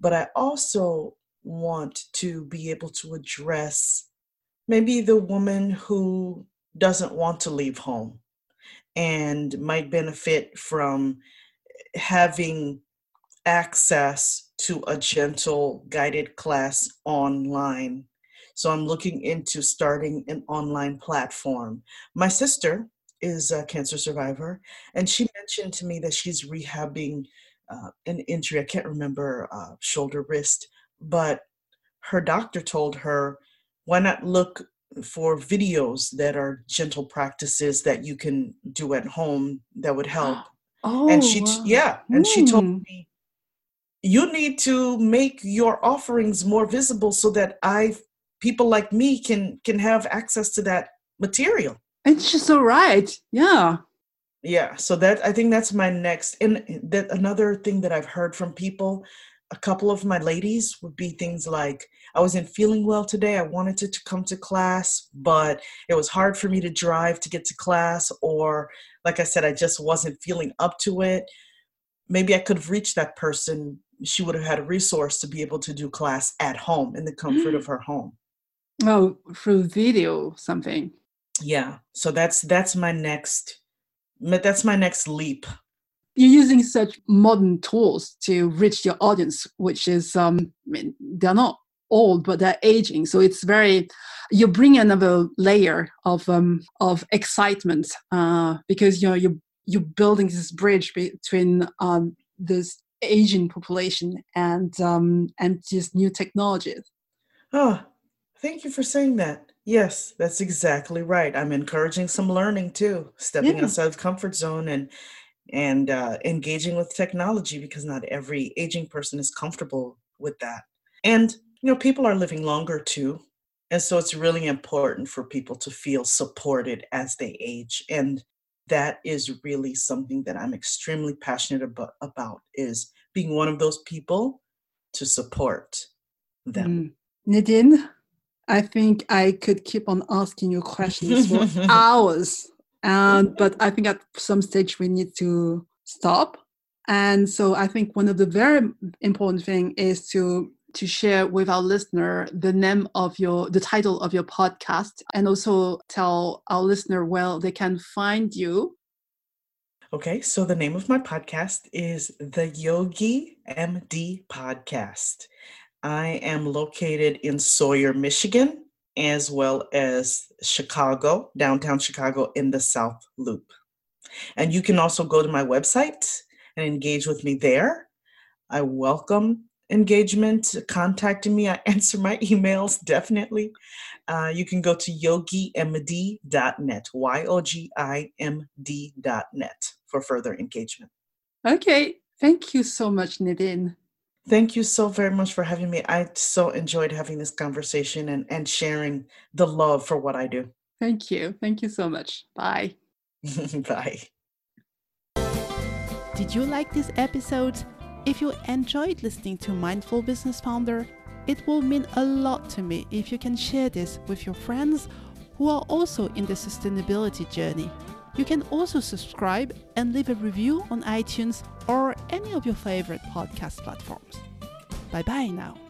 but 0.00 0.12
I 0.12 0.28
also 0.36 1.16
want 1.42 2.04
to 2.14 2.44
be 2.44 2.70
able 2.70 2.90
to 2.90 3.14
address 3.14 4.08
maybe 4.68 5.00
the 5.00 5.16
woman 5.16 5.70
who 5.70 6.46
doesn't 6.76 7.12
want 7.12 7.40
to 7.40 7.50
leave 7.50 7.78
home 7.78 8.18
and 8.94 9.58
might 9.60 9.90
benefit 9.90 10.58
from 10.58 11.18
having 11.94 12.80
access 13.44 14.50
to 14.58 14.82
a 14.86 14.96
gentle 14.96 15.84
guided 15.88 16.34
class 16.36 16.90
online. 17.04 18.04
So 18.56 18.72
I'm 18.72 18.86
looking 18.86 19.20
into 19.20 19.62
starting 19.62 20.24
an 20.28 20.42
online 20.48 20.96
platform. 20.96 21.82
My 22.14 22.26
sister 22.28 22.88
is 23.20 23.52
a 23.52 23.64
cancer 23.64 23.98
survivor, 23.98 24.60
and 24.94 25.08
she 25.08 25.28
mentioned 25.36 25.74
to 25.74 25.86
me 25.86 25.98
that 26.00 26.14
she's 26.14 26.48
rehabbing 26.48 27.24
uh, 27.70 27.90
an 28.06 28.20
injury. 28.20 28.58
I 28.58 28.64
can't 28.64 28.86
remember 28.86 29.46
uh, 29.52 29.76
shoulder 29.80 30.24
wrist, 30.28 30.68
but 31.00 31.40
her 32.00 32.20
doctor 32.20 32.62
told 32.62 32.96
her, 32.96 33.38
why 33.84 33.98
not 33.98 34.24
look 34.24 34.66
for 35.04 35.38
videos 35.38 36.10
that 36.16 36.36
are 36.36 36.64
gentle 36.66 37.04
practices 37.04 37.82
that 37.82 38.04
you 38.04 38.16
can 38.16 38.54
do 38.72 38.94
at 38.94 39.06
home 39.06 39.60
that 39.76 39.94
would 39.94 40.06
help. 40.06 40.38
Oh, 40.82 41.08
and 41.08 41.22
she, 41.22 41.40
wow. 41.42 41.62
yeah, 41.64 41.98
and 42.10 42.24
mm. 42.24 42.28
she 42.28 42.46
told 42.46 42.64
hmm. 42.64 42.78
me, 42.88 43.08
you 44.02 44.32
need 44.32 44.58
to 44.60 44.98
make 44.98 45.40
your 45.42 45.84
offerings 45.84 46.44
more 46.44 46.66
visible 46.66 47.10
so 47.10 47.30
that 47.30 47.58
I, 47.62 47.96
people 48.40 48.68
like 48.68 48.92
me, 48.92 49.22
can 49.22 49.60
can 49.64 49.78
have 49.78 50.06
access 50.10 50.50
to 50.50 50.62
that 50.62 50.88
material. 51.18 51.76
And 52.04 52.20
she's 52.20 52.48
all 52.50 52.62
right. 52.62 53.10
Yeah 53.32 53.78
yeah 54.46 54.76
so 54.76 54.94
that 54.96 55.24
i 55.24 55.32
think 55.32 55.50
that's 55.50 55.72
my 55.72 55.90
next 55.90 56.36
and 56.40 56.62
that 56.82 57.10
another 57.10 57.54
thing 57.56 57.80
that 57.80 57.92
i've 57.92 58.06
heard 58.06 58.34
from 58.34 58.52
people 58.52 59.04
a 59.52 59.56
couple 59.56 59.90
of 59.90 60.04
my 60.04 60.18
ladies 60.18 60.76
would 60.82 60.94
be 60.96 61.10
things 61.10 61.46
like 61.46 61.84
i 62.14 62.20
wasn't 62.20 62.48
feeling 62.48 62.86
well 62.86 63.04
today 63.04 63.38
i 63.38 63.42
wanted 63.42 63.76
to, 63.76 63.88
to 63.88 64.00
come 64.04 64.22
to 64.22 64.36
class 64.36 65.08
but 65.14 65.60
it 65.88 65.94
was 65.94 66.08
hard 66.08 66.36
for 66.36 66.48
me 66.48 66.60
to 66.60 66.70
drive 66.70 67.18
to 67.18 67.28
get 67.28 67.44
to 67.44 67.56
class 67.56 68.12
or 68.22 68.70
like 69.04 69.18
i 69.18 69.24
said 69.24 69.44
i 69.44 69.52
just 69.52 69.80
wasn't 69.80 70.20
feeling 70.22 70.52
up 70.58 70.78
to 70.78 71.00
it 71.00 71.24
maybe 72.08 72.34
i 72.34 72.38
could 72.38 72.56
have 72.56 72.70
reached 72.70 72.94
that 72.94 73.16
person 73.16 73.78
she 74.04 74.22
would 74.22 74.34
have 74.34 74.44
had 74.44 74.58
a 74.58 74.64
resource 74.64 75.18
to 75.18 75.26
be 75.26 75.42
able 75.42 75.58
to 75.58 75.72
do 75.72 75.90
class 75.90 76.34
at 76.40 76.56
home 76.56 76.94
in 76.94 77.04
the 77.04 77.14
comfort 77.14 77.54
of 77.54 77.66
her 77.66 77.78
home 77.78 78.12
oh 78.84 79.16
through 79.34 79.64
video 79.64 80.34
something. 80.36 80.92
Yeah 81.42 81.78
so 81.92 82.10
that's 82.10 82.42
that's 82.42 82.76
my 82.76 82.92
next 82.92 83.60
that's 84.20 84.64
my 84.64 84.76
next 84.76 85.08
leap. 85.08 85.46
You're 86.14 86.30
using 86.30 86.62
such 86.62 86.98
modern 87.08 87.60
tools 87.60 88.16
to 88.22 88.48
reach 88.50 88.84
your 88.84 88.96
audience 89.00 89.46
which 89.56 89.88
is 89.88 90.16
um 90.16 90.52
I 90.66 90.70
mean, 90.70 90.94
they're 91.00 91.34
not 91.34 91.58
old 91.90 92.24
but 92.24 92.40
they're 92.40 92.58
aging 92.64 93.06
so 93.06 93.20
it's 93.20 93.44
very 93.44 93.86
you 94.32 94.48
bring 94.48 94.76
another 94.76 95.28
layer 95.38 95.88
of 96.04 96.28
um 96.28 96.60
of 96.80 97.04
excitement 97.12 97.86
uh 98.10 98.56
because 98.66 99.00
you 99.00 99.08
know 99.08 99.14
you 99.14 99.40
you're 99.66 99.80
building 99.80 100.26
this 100.26 100.50
bridge 100.50 100.92
between 100.94 101.68
um 101.80 102.16
this 102.38 102.82
aging 103.02 103.48
population 103.48 104.22
and 104.34 104.80
um 104.80 105.28
and 105.38 105.62
just 105.68 105.94
new 105.94 106.10
technologies. 106.10 106.90
Oh 107.52 107.82
thank 108.40 108.64
you 108.64 108.70
for 108.70 108.82
saying 108.82 109.16
that 109.16 109.52
Yes, 109.66 110.14
that's 110.16 110.40
exactly 110.40 111.02
right. 111.02 111.34
I'm 111.36 111.50
encouraging 111.50 112.06
some 112.06 112.30
learning 112.30 112.70
too, 112.70 113.12
stepping 113.16 113.58
Yeah. 113.58 113.64
outside 113.64 113.88
of 113.88 113.98
comfort 113.98 114.34
zone 114.34 114.68
and 114.68 114.88
and 115.52 115.90
uh, 115.90 116.18
engaging 116.24 116.76
with 116.76 116.94
technology 116.94 117.58
because 117.58 117.84
not 117.84 118.04
every 118.04 118.52
aging 118.56 118.86
person 118.88 119.18
is 119.18 119.30
comfortable 119.30 119.98
with 120.18 120.38
that. 120.38 120.62
And 121.04 121.32
you 121.62 121.66
know, 121.72 121.76
people 121.76 122.06
are 122.06 122.14
living 122.14 122.44
longer 122.44 122.78
too, 122.78 123.20
and 123.72 123.82
so 123.82 123.98
it's 123.98 124.14
really 124.14 124.46
important 124.46 125.08
for 125.08 125.24
people 125.24 125.56
to 125.56 125.70
feel 125.70 126.04
supported 126.04 126.86
as 126.92 127.16
they 127.16 127.36
age. 127.40 127.84
And 127.90 128.22
that 128.68 129.00
is 129.04 129.42
really 129.42 129.74
something 129.74 130.22
that 130.24 130.36
I'm 130.36 130.54
extremely 130.54 131.14
passionate 131.14 131.62
about, 131.62 131.94
about 132.02 132.40
is 132.54 132.92
being 133.14 133.34
one 133.34 133.48
of 133.48 133.58
those 133.58 133.78
people 133.82 134.42
to 134.92 135.06
support 135.06 135.86
them. 136.44 136.70
Mm. 136.70 136.92
Nadine, 137.28 137.88
I 138.48 138.60
think 138.60 139.04
I 139.08 139.32
could 139.32 139.64
keep 139.64 139.88
on 139.88 140.04
asking 140.08 140.52
you 140.52 140.60
questions 140.60 141.28
for 141.28 141.48
hours. 141.70 142.48
And 142.82 143.36
but 143.36 143.56
I 143.60 143.70
think 143.70 143.86
at 143.86 144.00
some 144.16 144.42
stage 144.42 144.78
we 144.78 144.88
need 144.88 145.16
to 145.18 145.66
stop. 145.84 146.38
And 146.88 147.28
so 147.28 147.54
I 147.56 147.66
think 147.66 147.96
one 147.96 148.08
of 148.08 148.16
the 148.16 148.26
very 148.26 148.68
important 149.00 149.44
thing 149.44 149.72
is 149.72 150.08
to 150.08 150.52
to 150.76 150.86
share 150.86 151.26
with 151.26 151.48
our 151.48 151.62
listener 151.62 152.28
the 152.32 152.52
name 152.52 152.86
of 152.94 153.18
your 153.18 153.48
the 153.48 153.60
title 153.60 154.00
of 154.00 154.12
your 154.12 154.22
podcast 154.24 155.02
and 155.14 155.26
also 155.26 155.78
tell 155.88 156.42
our 156.48 156.62
listener 156.62 157.04
where 157.04 157.38
they 157.40 157.50
can 157.50 157.78
find 157.78 158.34
you 158.34 158.76
okay 159.92 160.20
so 160.20 160.44
the 160.44 160.54
name 160.54 160.76
of 160.76 160.86
my 160.88 160.98
podcast 160.98 161.60
is 161.72 162.12
the 162.20 162.48
yogi 162.48 163.38
md 163.48 164.26
podcast 164.26 165.28
i 165.86 166.20
am 166.22 166.44
located 166.44 167.18
in 167.22 167.38
sawyer 167.38 167.92
michigan 167.94 168.64
as 168.96 169.30
well 169.30 169.68
as 169.72 170.26
chicago 170.42 171.30
downtown 171.36 171.78
chicago 171.78 172.32
in 172.34 172.50
the 172.50 172.60
south 172.60 173.00
loop 173.16 173.44
and 174.36 174.52
you 174.52 174.62
can 174.62 174.78
also 174.78 175.04
go 175.04 175.22
to 175.22 175.28
my 175.28 175.44
website 175.44 176.22
and 176.56 176.66
engage 176.66 177.06
with 177.06 177.22
me 177.24 177.34
there 177.34 177.88
i 178.50 178.60
welcome 178.60 179.46
engagement, 179.70 180.54
contacting 180.68 181.34
me. 181.34 181.48
I 181.48 181.60
answer 181.66 181.98
my 181.98 182.16
emails 182.18 182.78
definitely. 182.84 183.50
Uh, 184.08 184.30
you 184.34 184.44
can 184.44 184.60
go 184.60 184.74
to 184.74 184.92
yogimd.net, 184.92 186.88
Y 186.94 187.24
O 187.24 187.40
G 187.40 187.70
I 187.76 188.12
M 188.18 188.48
D.net 188.62 189.72
for 189.86 190.00
further 190.00 190.34
engagement. 190.34 190.90
Okay. 191.46 191.96
Thank 192.20 192.54
you 192.54 192.62
so 192.62 192.90
much, 192.90 193.20
Nadine. 193.20 193.76
Thank 194.28 194.56
you 194.56 194.64
so 194.64 194.88
very 194.88 195.14
much 195.14 195.34
for 195.34 195.44
having 195.44 195.70
me. 195.70 195.82
I 195.88 196.08
so 196.14 196.50
enjoyed 196.50 196.90
having 196.90 197.18
this 197.18 197.30
conversation 197.30 198.08
and, 198.08 198.26
and 198.28 198.48
sharing 198.48 199.06
the 199.34 199.46
love 199.46 199.86
for 199.86 199.96
what 199.96 200.16
I 200.16 200.26
do. 200.26 200.48
Thank 200.80 201.10
you. 201.10 201.34
Thank 201.40 201.62
you 201.62 201.68
so 201.68 201.88
much. 201.88 202.24
Bye. 202.34 202.74
Bye. 203.68 204.02
Did 206.16 206.34
you 206.34 206.44
like 206.44 206.72
this 206.72 206.90
episode? 206.96 207.56
If 208.04 208.20
you 208.20 208.32
enjoyed 208.48 209.02
listening 209.02 209.38
to 209.38 209.52
Mindful 209.52 210.02
Business 210.02 210.40
Founder, 210.40 210.88
it 211.26 211.46
will 211.46 211.62
mean 211.62 211.86
a 211.96 212.04
lot 212.04 212.48
to 212.50 212.62
me 212.62 212.86
if 212.90 213.12
you 213.12 213.18
can 213.18 213.36
share 213.36 213.68
this 213.68 214.00
with 214.06 214.26
your 214.26 214.34
friends 214.34 214.88
who 215.36 215.48
are 215.48 215.62
also 215.68 216.08
in 216.14 216.26
the 216.26 216.34
sustainability 216.34 217.30
journey. 217.30 217.70
You 218.16 218.24
can 218.24 218.42
also 218.50 218.80
subscribe 218.80 219.54
and 219.76 219.92
leave 219.92 220.08
a 220.08 220.14
review 220.14 220.64
on 220.70 220.82
iTunes 220.84 221.42
or 221.68 221.94
any 222.10 222.32
of 222.32 222.46
your 222.46 222.54
favorite 222.54 223.02
podcast 223.12 223.58
platforms. 223.58 224.16
Bye 224.90 225.02
bye 225.02 225.26
now. 225.26 225.65